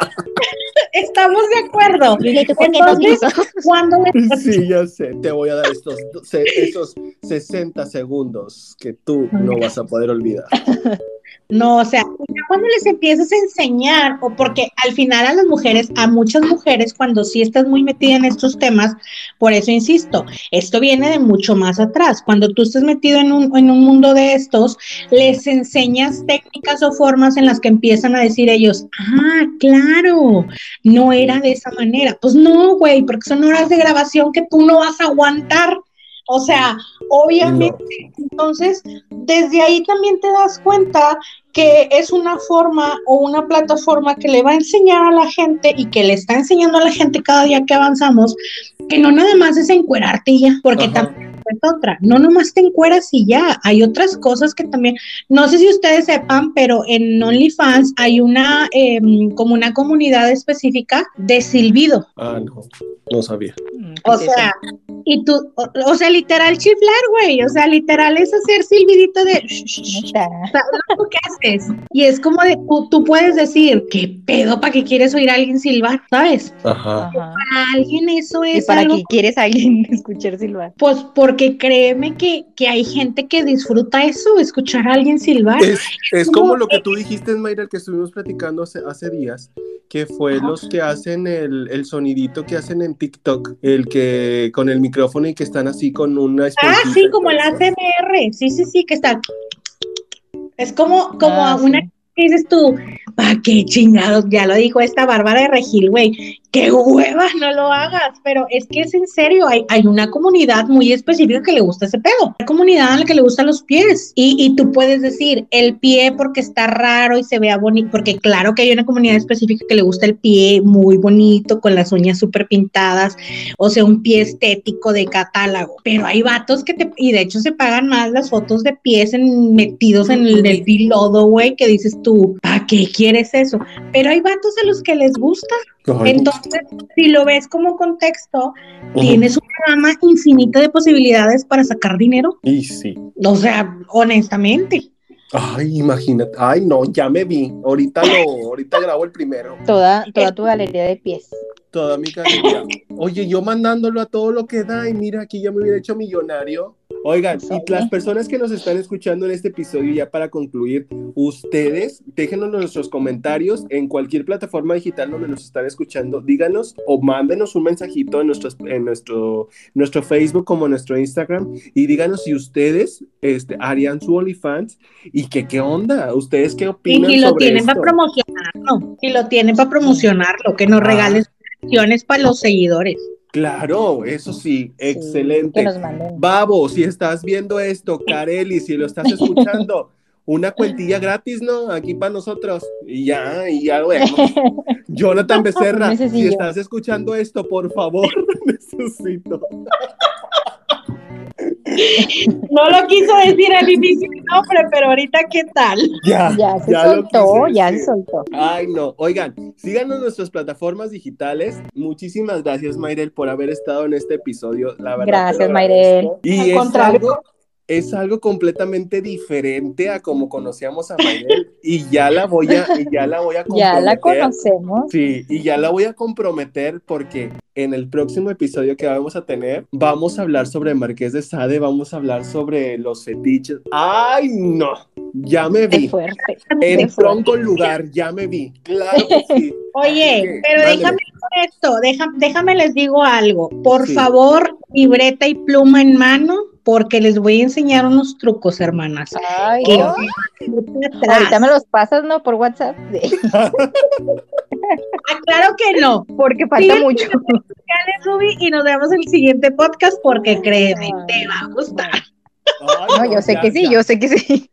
estamos 0.94 1.42
de 1.54 1.68
acuerdo. 1.68 2.18
Entonces. 2.22 3.20
Cuando 3.64 4.04
le 4.04 4.38
Sí, 4.38 4.68
ya 4.68 4.86
sé, 4.88 5.16
te 5.22 5.32
voy 5.32 5.50
a 5.50 5.56
dar 5.56 5.72
estos, 5.72 5.96
esos 6.34 6.96
60 7.24 7.86
segundos 7.86 8.76
que 8.80 8.94
tú 8.94 9.28
no 9.32 9.58
vas 9.58 9.78
a 9.78 9.84
poder 9.84 10.10
olvidar. 10.10 10.46
No, 11.52 11.78
o 11.78 11.86
sea, 11.86 12.04
cuando 12.48 12.68
les 12.68 12.86
empiezas 12.86 13.32
a 13.32 13.36
enseñar, 13.38 14.20
o 14.22 14.30
porque 14.36 14.68
al 14.86 14.94
final 14.94 15.26
a 15.26 15.34
las 15.34 15.48
mujeres, 15.48 15.90
a 15.96 16.08
muchas 16.08 16.44
mujeres, 16.44 16.94
cuando 16.94 17.24
sí 17.24 17.42
estás 17.42 17.68
muy 17.68 17.82
metida 17.82 18.18
en 18.18 18.26
estos 18.26 18.60
temas, 18.60 18.96
por 19.40 19.54
eso 19.54 19.72
insisto, 19.72 20.26
esto 20.52 20.80
viene 20.80 21.10
de 21.10 21.18
mucho 21.18 21.56
más 21.56 21.80
atrás. 21.80 22.22
Cuando 22.24 22.50
tú 22.54 22.62
estás 22.62 22.84
metido 22.84 23.20
en 23.20 23.32
un, 23.32 23.58
en 23.58 23.72
un 23.72 23.84
mundo 23.84 24.14
de 24.14 24.36
estos, 24.36 24.78
les 25.10 25.48
enseñas 25.48 26.24
técnicas 26.28 26.84
o 26.84 26.92
formas 26.92 27.36
en 27.36 27.48
las 27.48 27.60
que 27.60 27.70
empiezan 27.70 28.16
a 28.16 28.22
decir 28.22 28.48
ellos, 28.48 28.86
ah, 29.00 29.48
claro, 29.60 30.46
no 30.84 31.14
era 31.14 31.40
de 31.40 31.54
esa 31.54 31.72
manera. 31.72 32.16
Pues 32.22 32.36
no, 32.36 32.76
güey, 32.76 33.02
porque 33.02 33.28
son 33.28 33.44
horas 33.44 33.70
de 33.70 33.78
grabación 33.78 34.32
que 34.34 34.46
tú 34.48 34.68
no 34.68 34.78
vas 34.82 35.02
a 35.02 35.06
aguantar. 35.06 35.80
O 36.32 36.40
sea, 36.40 36.78
obviamente, 37.10 37.84
entonces, 38.16 38.84
desde 39.10 39.64
ahí 39.64 39.84
también 39.84 40.20
te 40.20 40.32
das 40.32 40.60
cuenta 40.60 41.18
que 41.54 41.90
es 41.92 42.12
una 42.12 42.38
forma 42.38 42.98
o 43.08 43.16
una 43.18 43.48
plataforma 43.48 44.16
que 44.16 44.28
le 44.28 44.44
va 44.44 44.52
a 44.52 44.56
enseñar 44.56 45.02
a 45.02 45.12
la 45.12 45.30
gente 45.32 45.74
y 45.76 45.86
que 45.86 46.04
le 46.04 46.14
está 46.14 46.36
enseñando 46.36 46.78
a 46.78 46.84
la 46.84 46.92
gente 46.92 47.24
cada 47.24 47.46
día 47.46 47.66
que 47.66 47.74
avanzamos, 47.74 48.36
que 48.88 48.98
no 48.98 49.12
nada 49.12 49.36
más 49.36 49.58
es 49.58 49.70
encuerarte 49.70 50.38
ya, 50.38 50.60
porque 50.64 50.88
también 50.90 51.30
otra. 51.62 51.98
No 52.02 52.20
nomás 52.20 52.54
te 52.54 52.62
encueras 52.62 53.10
y 53.12 53.26
ya, 53.26 53.60
hay 53.64 53.84
otras 53.84 54.18
cosas 54.18 54.54
que 54.54 54.66
también, 54.66 54.96
no 55.30 55.48
sé 55.48 55.58
si 55.58 55.70
ustedes 55.70 56.06
sepan, 56.06 56.54
pero 56.54 56.84
en 56.88 57.22
OnlyFans 57.22 57.94
hay 57.98 58.22
una, 58.22 58.68
em, 58.72 59.32
como 59.32 59.54
una 59.54 59.74
comunidad 59.74 60.30
específica 60.30 61.06
de 61.18 61.42
silbido. 61.42 62.08
Ah, 62.18 62.40
no, 62.44 62.62
no 63.12 63.22
sabía. 63.22 63.54
Mm, 63.78 63.94
o 64.04 64.18
sea, 64.18 64.54
y 65.06 65.24
tú, 65.24 65.52
o, 65.56 65.96
sea, 65.96 66.10
literal 66.10 66.58
chiflar, 66.58 67.04
güey, 67.12 67.44
o 67.44 67.50
sea, 67.50 67.68
literal 67.68 68.18
es 68.18 68.32
hacer 68.34 68.64
silbidito 68.64 69.24
de... 69.24 69.42
¿Qué 69.42 71.18
haces? 71.44 71.68
Y 71.92 72.04
es 72.04 72.20
como 72.20 72.42
de, 72.44 72.58
tú, 72.90 73.04
puedes 73.04 73.36
decir, 73.36 73.86
¿qué 73.92 74.20
pedo 74.26 74.60
para 74.60 74.74
qué 74.74 74.84
quieres 74.84 75.14
oír 75.14 75.30
a 75.30 75.36
alguien 75.36 75.60
silbar? 75.60 76.02
¿Sabes? 76.10 76.54
Ajá. 76.64 77.12
Para 77.14 77.66
alguien 77.76 78.10
eso 78.10 78.44
es... 78.44 78.64
¿Y 78.64 78.68
para 78.68 78.86
qué 78.86 79.04
quieres 79.10 79.38
a 79.38 79.44
alguien 79.44 79.86
escuchar 79.90 80.38
silbar? 80.38 80.74
Pues 80.78 80.98
porque 81.16 81.58
créeme 81.58 82.16
que, 82.16 82.46
que, 82.56 82.68
hay 82.68 82.84
gente 82.84 83.28
que 83.28 83.44
disfruta 83.44 84.04
eso, 84.04 84.40
escuchar 84.40 84.88
a 84.88 84.94
alguien 84.94 85.20
silbar. 85.20 85.62
Es, 86.12 86.30
como 86.32 86.56
lo 86.56 86.68
que 86.68 86.80
tú 86.80 86.96
dijiste, 86.96 87.36
Mayra, 87.36 87.68
que 87.68 87.78
estuvimos 87.78 88.12
platicando 88.12 88.64
hace, 88.64 88.80
hace 88.88 89.10
días, 89.10 89.52
que 89.90 90.06
fue 90.06 90.40
los 90.40 90.70
que 90.70 90.82
hacen 90.82 91.26
el, 91.26 91.68
el, 91.72 91.86
sonidito 91.86 92.46
que 92.46 92.56
hacen 92.56 92.82
en 92.82 92.96
TikTok, 92.96 93.56
el 93.62 93.88
que 93.88 94.52
con 94.54 94.70
el 94.70 94.80
micrófono 94.80 95.28
y 95.28 95.34
que 95.34 95.44
están 95.44 95.68
así 95.68 95.92
con 95.92 96.18
una... 96.18 96.48
Ah, 96.62 96.76
sí, 96.94 97.10
como 97.10 97.32
el 97.32 97.40
ACMR, 97.40 98.32
sí, 98.32 98.50
sí, 98.50 98.66
sí, 98.66 98.86
que 98.86 98.94
está... 98.94 99.20
Es 100.60 100.74
como, 100.74 101.18
como 101.18 101.46
ah, 101.46 101.56
una... 101.56 101.90
dices 102.18 102.46
tú? 102.50 102.76
¿Para 103.16 103.42
qué 103.42 103.64
chingados? 103.64 104.26
Ya 104.28 104.46
lo 104.46 104.56
dijo 104.56 104.82
esta 104.82 105.06
Bárbara 105.06 105.44
de 105.44 105.48
Regil, 105.48 105.90
güey 105.90 106.40
qué 106.52 106.72
huevas, 106.72 107.32
no 107.40 107.54
lo 107.54 107.72
hagas, 107.72 108.20
pero 108.24 108.48
es 108.50 108.68
que 108.68 108.82
es 108.82 108.94
en 108.94 109.08
serio, 109.08 109.48
hay, 109.48 109.66
hay, 109.70 109.86
una 109.86 110.10
comunidad 110.10 110.68
muy 110.68 110.92
específica 110.92 111.42
que 111.44 111.52
le 111.52 111.62
gusta 111.62 111.86
ese 111.86 112.00
pedo, 112.00 112.36
una 112.40 112.46
comunidad 112.46 112.94
a 112.94 112.98
la 112.98 113.06
que 113.06 113.14
le 113.14 113.22
gustan 113.22 113.48
los 113.48 113.64
pies. 113.64 114.14
Y, 114.16 114.36
y, 114.40 114.56
tú 114.56 114.72
puedes 114.72 115.02
decir 115.02 115.48
el 115.52 115.78
pie 115.78 116.14
porque 116.16 116.40
está 116.40 116.68
raro 116.68 117.18
y 117.18 117.24
se 117.24 117.40
vea 117.40 117.58
bonito, 117.58 117.90
porque 117.92 118.18
claro 118.18 118.56
que 118.56 118.64
hay 118.64 118.72
una 118.72 118.86
comunidad 118.86 119.16
específica 119.16 119.66
que 119.68 119.76
le 119.76 119.82
gusta 119.82 120.06
el 120.06 120.16
pie 120.16 120.62
muy 120.62 120.98
bonito, 120.98 121.60
con 121.60 121.76
las 121.76 121.92
uñas 121.92 122.20
súper 122.20 122.48
pintadas, 122.48 123.16
o 123.58 123.70
sea, 123.70 123.86
un 123.86 124.02
pie 124.02 124.22
estético 124.22 124.92
de 124.92 125.06
catálogo, 125.06 125.76
pero 125.84 126.06
hay 126.06 126.22
vatos 126.22 126.64
que 126.64 126.74
te, 126.74 126.92
y 126.98 127.12
de 127.12 127.22
hecho 127.22 127.40
se 127.40 127.52
pagan 127.52 127.88
más 127.88 128.12
las 128.12 128.30
fotos 128.30 128.64
de 128.64 128.74
pies 128.74 129.14
metidos 129.14 130.10
en 130.10 130.26
el, 130.26 130.46
el 130.46 130.64
pilodo, 130.64 131.26
güey, 131.28 131.56
que 131.56 131.68
dices 131.68 131.98
tú, 132.04 132.38
¿para 132.42 132.66
qué 132.66 132.88
quieres 132.92 133.34
eso? 133.34 133.60
Pero 133.94 134.10
hay 134.10 134.22
vatos 134.22 134.54
a 134.62 134.66
los 134.66 134.82
que 134.82 134.96
les 134.96 135.14
gusta. 135.14 135.56
Entonces, 135.86 136.62
si 136.96 137.08
lo 137.08 137.26
ves 137.26 137.48
como 137.48 137.76
contexto, 137.76 138.54
tienes 138.94 139.38
una 139.38 139.76
gama 139.76 139.90
infinita 140.02 140.60
de 140.60 140.70
posibilidades 140.70 141.46
para 141.46 141.64
sacar 141.64 141.98
dinero. 141.98 142.40
Y 142.44 142.64
sí. 142.64 142.96
O 143.24 143.36
sea, 143.36 143.78
honestamente. 143.90 144.92
Ay, 145.32 145.80
imagínate. 145.80 146.32
Ay, 146.38 146.62
no, 146.62 146.86
ya 146.86 147.10
me 147.10 147.24
vi. 147.24 147.54
Ahorita 147.64 148.02
lo, 148.04 148.48
ahorita 148.48 148.80
grabo 148.80 149.04
el 149.04 149.12
primero. 149.12 149.58
Toda, 149.66 150.06
toda 150.14 150.34
tu 150.34 150.44
galería 150.44 150.84
de 150.84 150.96
pies. 150.98 151.30
Toda 151.72 151.98
mi 151.98 152.12
galería. 152.12 152.64
Oye, 152.98 153.28
yo 153.28 153.42
mandándolo 153.42 154.02
a 154.02 154.06
todo 154.08 154.32
lo 154.32 154.48
que 154.48 154.64
da 154.64 154.90
y 154.90 154.94
mira, 154.94 155.22
aquí 155.22 155.42
ya 155.42 155.52
me 155.52 155.62
hubiera 155.62 155.78
hecho 155.78 155.96
millonario. 155.96 156.76
Oigan, 157.04 157.40
y 157.40 157.72
las 157.72 157.88
personas 157.88 158.28
que 158.28 158.38
nos 158.38 158.52
están 158.52 158.78
escuchando 158.78 159.26
en 159.26 159.32
este 159.32 159.50
episodio, 159.50 159.94
ya 159.94 160.10
para 160.10 160.30
concluir, 160.30 160.88
ustedes 161.16 162.04
déjenos 162.08 162.50
nuestros 162.50 162.90
comentarios 162.90 163.66
en 163.70 163.88
cualquier 163.88 164.26
plataforma 164.26 164.74
digital 164.74 165.12
donde 165.12 165.28
nos 165.28 165.46
están 165.46 165.66
escuchando. 165.66 166.20
Díganos 166.20 166.76
o 166.88 167.00
mándenos 167.00 167.56
un 167.56 167.64
mensajito 167.64 168.20
en, 168.20 168.28
nuestro, 168.28 168.50
en 168.66 168.84
nuestro, 168.84 169.50
nuestro 169.76 170.02
Facebook 170.04 170.46
como 170.46 170.66
en 170.66 170.72
nuestro 170.72 170.98
Instagram 170.98 171.54
y 171.74 171.86
díganos 171.86 172.24
si 172.24 172.34
ustedes 172.34 173.06
este, 173.22 173.56
harían 173.60 174.02
su 174.02 174.16
OnlyFans 174.16 174.80
y 175.06 175.28
que 175.28 175.48
qué 175.48 175.62
onda, 175.62 176.14
ustedes 176.14 176.56
qué 176.56 176.68
opinan. 176.68 177.12
Y, 177.12 177.16
y 177.16 177.20
lo 177.20 177.36
tienen 177.36 177.66
para 177.66 177.80
promocionarlo, 177.80 178.98
y 179.00 179.10
lo 179.12 179.28
tienen 179.28 179.56
para 179.56 179.70
promocionarlo, 179.70 180.56
que 180.58 180.68
nos 180.68 180.82
ah. 180.82 180.84
regalen 180.84 181.24
para 182.06 182.24
los 182.24 182.40
seguidores. 182.40 182.98
Claro, 183.32 184.06
eso 184.06 184.34
sí, 184.34 184.74
excelente. 184.78 185.64
Babo, 186.18 186.68
si 186.68 186.84
estás 186.84 187.24
viendo 187.24 187.60
esto, 187.60 188.02
Kareli, 188.06 188.60
si 188.60 188.76
lo 188.76 188.88
estás 188.88 189.12
escuchando, 189.12 189.92
una 190.26 190.52
cuentilla 190.52 191.00
gratis, 191.00 191.42
¿no? 191.42 191.72
Aquí 191.72 191.94
para 191.94 192.12
nosotros. 192.12 192.64
Y 192.88 193.06
ya, 193.06 193.50
y 193.50 193.66
ya 193.66 193.80
lo 193.80 193.90
vemos. 193.90 194.12
Jonathan 194.88 195.44
Becerra, 195.44 195.96
si 195.96 196.28
estás 196.28 196.58
escuchando 196.58 197.14
esto, 197.16 197.48
por 197.48 197.72
favor, 197.72 198.08
necesito. 198.46 199.42
No 202.52 202.70
lo 202.70 202.88
quiso 202.88 203.16
decir 203.26 203.54
al 203.54 203.70
inicio 203.70 204.10
nombre, 204.30 204.60
pero 204.72 204.88
ahorita 204.88 205.20
qué 205.32 205.44
tal. 205.54 205.80
Ya, 206.04 206.36
ya 206.38 206.60
se 206.60 206.72
soltó, 206.74 207.48
ya 207.48 207.70
se 207.70 207.86
soltó. 207.86 208.26
Ay, 208.34 208.68
no. 208.68 208.94
Oigan, 208.98 209.36
síganos 209.58 209.98
en 209.98 210.04
nuestras 210.04 210.30
plataformas 210.30 210.92
digitales. 210.92 211.62
Muchísimas 211.74 212.44
gracias, 212.44 212.78
Mayrel, 212.78 213.12
por 213.12 213.30
haber 213.30 213.50
estado 213.50 213.86
en 213.86 213.94
este 213.94 214.16
episodio. 214.16 214.76
La 214.80 214.98
verdad. 214.98 215.08
Gracias, 215.08 215.50
Mayrel. 215.50 216.10
Y 216.24 216.52
es 216.52 216.76
algo 216.76 217.20
es 217.70 217.94
algo 217.94 218.20
completamente 218.20 219.00
diferente 219.00 219.90
a 219.90 220.02
como 220.02 220.28
conocíamos 220.28 220.90
a 220.90 220.98
Mayrel 220.98 221.52
y 221.62 221.88
ya 221.90 222.10
la 222.10 222.26
voy 222.26 222.48
a 222.48 222.66
ya 222.92 223.06
la 223.06 223.22
voy 223.22 223.36
a 223.36 223.44
comprometer. 223.44 223.74
Ya 223.76 223.80
la 223.80 223.98
conocemos. 223.98 224.86
Sí, 224.92 225.24
y 225.30 225.44
ya 225.44 225.56
la 225.58 225.70
voy 225.70 225.84
a 225.84 225.94
comprometer 225.94 226.82
porque 226.84 227.32
en 227.54 227.76
el 227.76 227.88
próximo 227.88 228.32
episodio 228.32 228.76
que 228.76 228.88
vamos 228.88 229.16
a 229.16 229.24
tener 229.24 229.66
vamos 229.72 230.18
a 230.18 230.24
hablar 230.24 230.48
sobre 230.48 230.74
Marqués 230.74 231.14
de 231.14 231.22
Sade, 231.22 231.60
vamos 231.60 231.94
a 231.94 231.98
hablar 231.98 232.26
sobre 232.26 232.76
los 232.80 233.06
fetiches. 233.06 233.60
Ay, 233.72 234.30
no. 234.34 234.72
Ya 235.14 235.48
me 235.48 235.68
vi. 235.68 235.92
En 236.62 236.90
tronco 236.90 237.36
lugar, 237.36 237.92
ya 237.92 238.12
me 238.12 238.26
vi. 238.26 238.52
Claro 238.64 239.08
que 239.08 239.36
sí. 239.36 239.54
Oye, 239.76 240.42
pero 240.42 240.68
déjame 240.68 240.98
esto, 241.46 241.76
déjame 242.18 242.56
les 242.56 242.74
digo 242.74 243.04
algo. 243.04 243.50
Por 243.64 243.88
favor, 243.88 244.58
libreta 244.74 245.28
y 245.28 245.36
pluma 245.36 245.84
en 245.84 245.96
mano 245.96 246.49
porque 246.70 247.02
les 247.02 247.18
voy 247.18 247.42
a 247.42 247.46
enseñar 247.46 247.84
unos 247.84 248.16
trucos, 248.20 248.62
hermanas. 248.62 249.10
Ay, 249.40 249.64
Ahorita 251.10 251.40
me 251.40 251.48
los 251.48 251.66
pasas, 251.66 252.04
¿no? 252.04 252.22
Por 252.22 252.36
WhatsApp. 252.36 252.76
ah, 253.34 253.52
claro 255.26 255.56
que 255.58 255.82
no. 255.82 256.06
Porque 256.16 256.46
falta 256.46 256.76
mucho. 256.76 257.10
Ruby, 258.06 258.38
y 258.40 258.52
nos 258.52 258.64
vemos 258.64 258.92
en 258.92 259.00
el 259.00 259.08
siguiente 259.08 259.50
podcast 259.52 259.98
porque 260.04 260.40
créeme, 260.42 260.92
te 261.08 261.28
va 261.28 261.40
a 261.40 261.48
gustar. 261.48 262.04
no, 263.00 263.12
yo 263.12 263.20
sé 263.24 263.40
que 263.42 263.52
sí, 263.52 263.68
yo 263.68 263.82
sé 263.82 263.98
que 263.98 264.08
sí. 264.10 264.52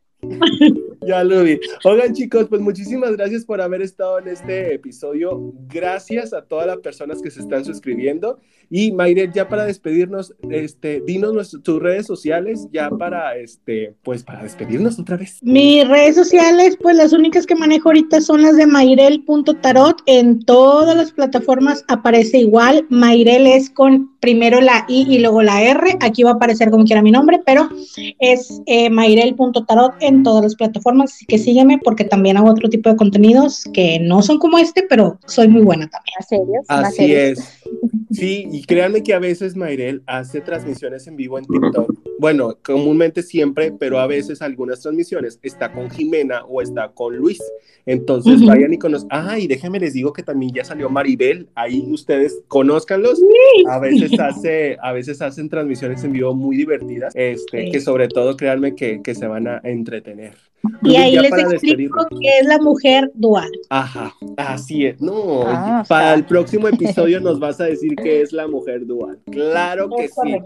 Ya 1.06 1.24
lo 1.24 1.42
vi. 1.42 1.58
Oigan, 1.84 2.12
chicos, 2.12 2.46
pues 2.48 2.60
muchísimas 2.60 3.12
gracias 3.16 3.44
por 3.44 3.60
haber 3.60 3.82
estado 3.82 4.18
en 4.18 4.28
este 4.28 4.74
episodio. 4.74 5.52
Gracias 5.68 6.32
a 6.32 6.42
todas 6.42 6.66
las 6.66 6.78
personas 6.78 7.22
que 7.22 7.30
se 7.30 7.40
están 7.40 7.64
suscribiendo. 7.64 8.38
Y 8.68 8.90
Mayret, 8.90 9.32
ya 9.32 9.48
para 9.48 9.64
despedirnos, 9.64 10.34
este, 10.50 11.00
dinos 11.06 11.56
tus 11.62 11.80
redes 11.80 12.06
sociales, 12.06 12.66
ya 12.72 12.90
para 12.90 13.36
este, 13.36 13.94
pues 14.02 14.24
para 14.24 14.42
despedirnos 14.42 14.98
otra 14.98 15.16
vez. 15.16 15.38
Mis 15.42 15.86
redes 15.86 16.16
sociales, 16.16 16.76
pues 16.82 16.96
las 16.96 17.12
únicas 17.12 17.46
que 17.46 17.54
manejo 17.54 17.90
ahorita 17.90 18.20
son 18.20 18.42
las 18.42 18.56
de 18.56 18.66
mayrel.tarot. 18.66 20.02
En 20.06 20.44
todas 20.44 20.96
las 20.96 21.12
plataformas 21.12 21.84
aparece 21.86 22.38
igual. 22.38 22.86
Mayrel 22.90 23.46
es 23.46 23.70
con 23.70 24.15
primero 24.26 24.60
la 24.60 24.84
I 24.88 25.06
y 25.08 25.20
luego 25.20 25.40
la 25.40 25.62
R. 25.62 25.98
Aquí 26.00 26.24
va 26.24 26.30
a 26.30 26.34
aparecer 26.34 26.68
como 26.72 26.84
quiera 26.84 27.00
mi 27.00 27.12
nombre, 27.12 27.40
pero 27.46 27.68
es 28.18 28.60
eh, 28.66 28.90
mayrel.tarot 28.90 29.94
en 30.00 30.24
todas 30.24 30.42
las 30.42 30.56
plataformas. 30.56 31.12
Así 31.12 31.26
que 31.26 31.38
sígueme 31.38 31.78
porque 31.78 32.02
también 32.02 32.36
hago 32.36 32.50
otro 32.50 32.68
tipo 32.68 32.90
de 32.90 32.96
contenidos 32.96 33.68
que 33.72 34.00
no 34.00 34.22
son 34.22 34.40
como 34.40 34.58
este, 34.58 34.82
pero 34.88 35.20
soy 35.26 35.46
muy 35.46 35.62
buena 35.62 35.88
también. 35.88 36.64
Así 36.66 37.14
es. 37.14 37.38
Sí, 38.10 38.48
y 38.50 38.64
créanme 38.64 39.04
que 39.04 39.14
a 39.14 39.20
veces 39.20 39.54
Mayrel 39.54 40.02
hace 40.06 40.40
transmisiones 40.40 41.06
en 41.06 41.14
vivo 41.14 41.38
en 41.38 41.44
TikTok 41.44 41.94
bueno, 42.18 42.58
comúnmente 42.64 43.22
siempre, 43.22 43.72
pero 43.72 43.98
a 43.98 44.06
veces 44.06 44.42
algunas 44.42 44.80
transmisiones 44.80 45.38
está 45.42 45.72
con 45.72 45.90
Jimena 45.90 46.44
o 46.46 46.62
está 46.62 46.88
con 46.92 47.16
Luis. 47.16 47.38
Entonces 47.84 48.44
vayan 48.44 48.72
y 48.72 48.78
conozcan. 48.78 49.28
Ah, 49.28 49.38
y 49.38 49.46
déjenme 49.46 49.78
les 49.78 49.92
digo 49.92 50.12
que 50.12 50.22
también 50.22 50.52
ya 50.52 50.64
salió 50.64 50.88
Maribel. 50.88 51.48
Ahí 51.54 51.86
ustedes 51.90 52.42
conózcanlos. 52.48 53.20
A 53.68 53.78
veces 53.78 54.18
hace, 54.18 54.76
a 54.82 54.92
veces 54.92 55.20
hacen 55.22 55.48
transmisiones 55.48 56.02
en 56.04 56.12
vivo 56.12 56.34
muy 56.34 56.56
divertidas, 56.56 57.12
este, 57.14 57.70
que 57.70 57.80
sobre 57.80 58.08
todo 58.08 58.36
créanme 58.36 58.74
que, 58.74 59.02
que 59.02 59.14
se 59.14 59.26
van 59.26 59.46
a 59.46 59.60
entretener. 59.62 60.34
Y 60.82 60.96
ahí 60.96 61.16
les 61.16 61.32
explico 61.32 62.06
que 62.20 62.38
es 62.40 62.46
la 62.46 62.58
mujer 62.58 63.10
dual. 63.14 63.50
Ajá, 63.68 64.12
así 64.36 64.86
es. 64.86 65.00
No, 65.00 65.42
ah, 65.46 65.84
para 65.88 66.14
el 66.14 66.24
próximo 66.24 66.68
episodio 66.68 67.20
nos 67.20 67.38
vas 67.38 67.60
a 67.60 67.64
decir 67.64 67.94
que 67.96 68.22
es 68.22 68.32
la 68.32 68.48
mujer 68.48 68.86
dual. 68.86 69.18
Claro 69.30 69.88
que 69.96 70.08
sí. 70.08 70.38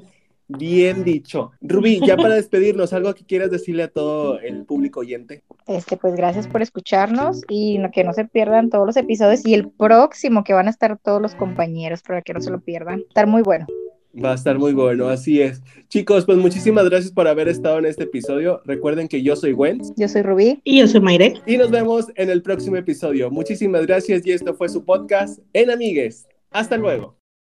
Bien 0.59 1.05
dicho. 1.05 1.53
Rubí, 1.61 2.01
ya 2.05 2.17
para 2.17 2.35
despedirnos, 2.37 2.93
¿algo 2.93 3.15
que 3.15 3.25
quieras 3.25 3.51
decirle 3.51 3.85
a 3.85 3.89
todo 3.89 4.41
el 4.41 4.65
público 4.65 5.01
oyente? 5.01 5.43
Este, 5.67 5.97
pues 5.97 6.15
gracias 6.15 6.49
por 6.49 6.63
escucharnos 6.63 7.43
y 7.49 7.81
que 7.93 8.05
no 8.05 8.13
se 8.13 8.25
pierdan 8.25 8.71
todos 8.71 8.87
los 8.87 8.97
episodios 8.97 9.47
y 9.47 9.55
el 9.55 9.69
próximo 9.69 10.45
que 10.45 10.53
van 10.53 10.67
a 10.67 10.71
estar 10.71 10.99
todos 10.99 11.23
los 11.23 11.35
compañeros 11.35 12.03
para 12.03 12.23
que 12.23 12.35
no 12.35 12.41
se 12.41 12.51
lo 12.51 12.61
pierdan. 12.61 13.01
Estar 13.09 13.27
muy 13.27 13.43
bueno. 13.43 13.67
Va 14.13 14.33
a 14.33 14.35
estar 14.35 14.59
muy 14.59 14.73
bueno, 14.73 15.09
así 15.09 15.41
es. 15.41 15.63
Chicos, 15.89 16.27
pues 16.27 16.37
muchísimas 16.37 16.89
gracias 16.89 17.13
por 17.13 17.29
haber 17.29 17.49
estado 17.49 17.79
en 17.79 17.87
este 17.87 18.05
episodio. 18.05 18.61
Recuerden 18.65 19.07
que 19.07 19.23
yo 19.23 19.37
soy 19.37 19.53
Gwen. 19.53 19.81
Yo 19.97 20.09
soy 20.09 20.23
Rubí. 20.23 20.61
Y 20.65 20.81
yo 20.81 20.89
soy 20.89 21.01
Mayre. 21.01 21.35
Y 21.47 21.57
nos 21.57 21.71
vemos 21.71 22.07
en 22.17 22.29
el 22.29 22.43
próximo 22.43 22.77
episodio. 22.77 23.31
Muchísimas 23.31 23.87
gracias 23.87 24.27
y 24.27 24.33
esto 24.33 24.55
fue 24.55 24.69
su 24.69 24.85
podcast 24.85 25.39
en 25.53 25.71
Amigues. 25.71 26.27
Hasta 26.51 26.77
luego. 26.77 27.20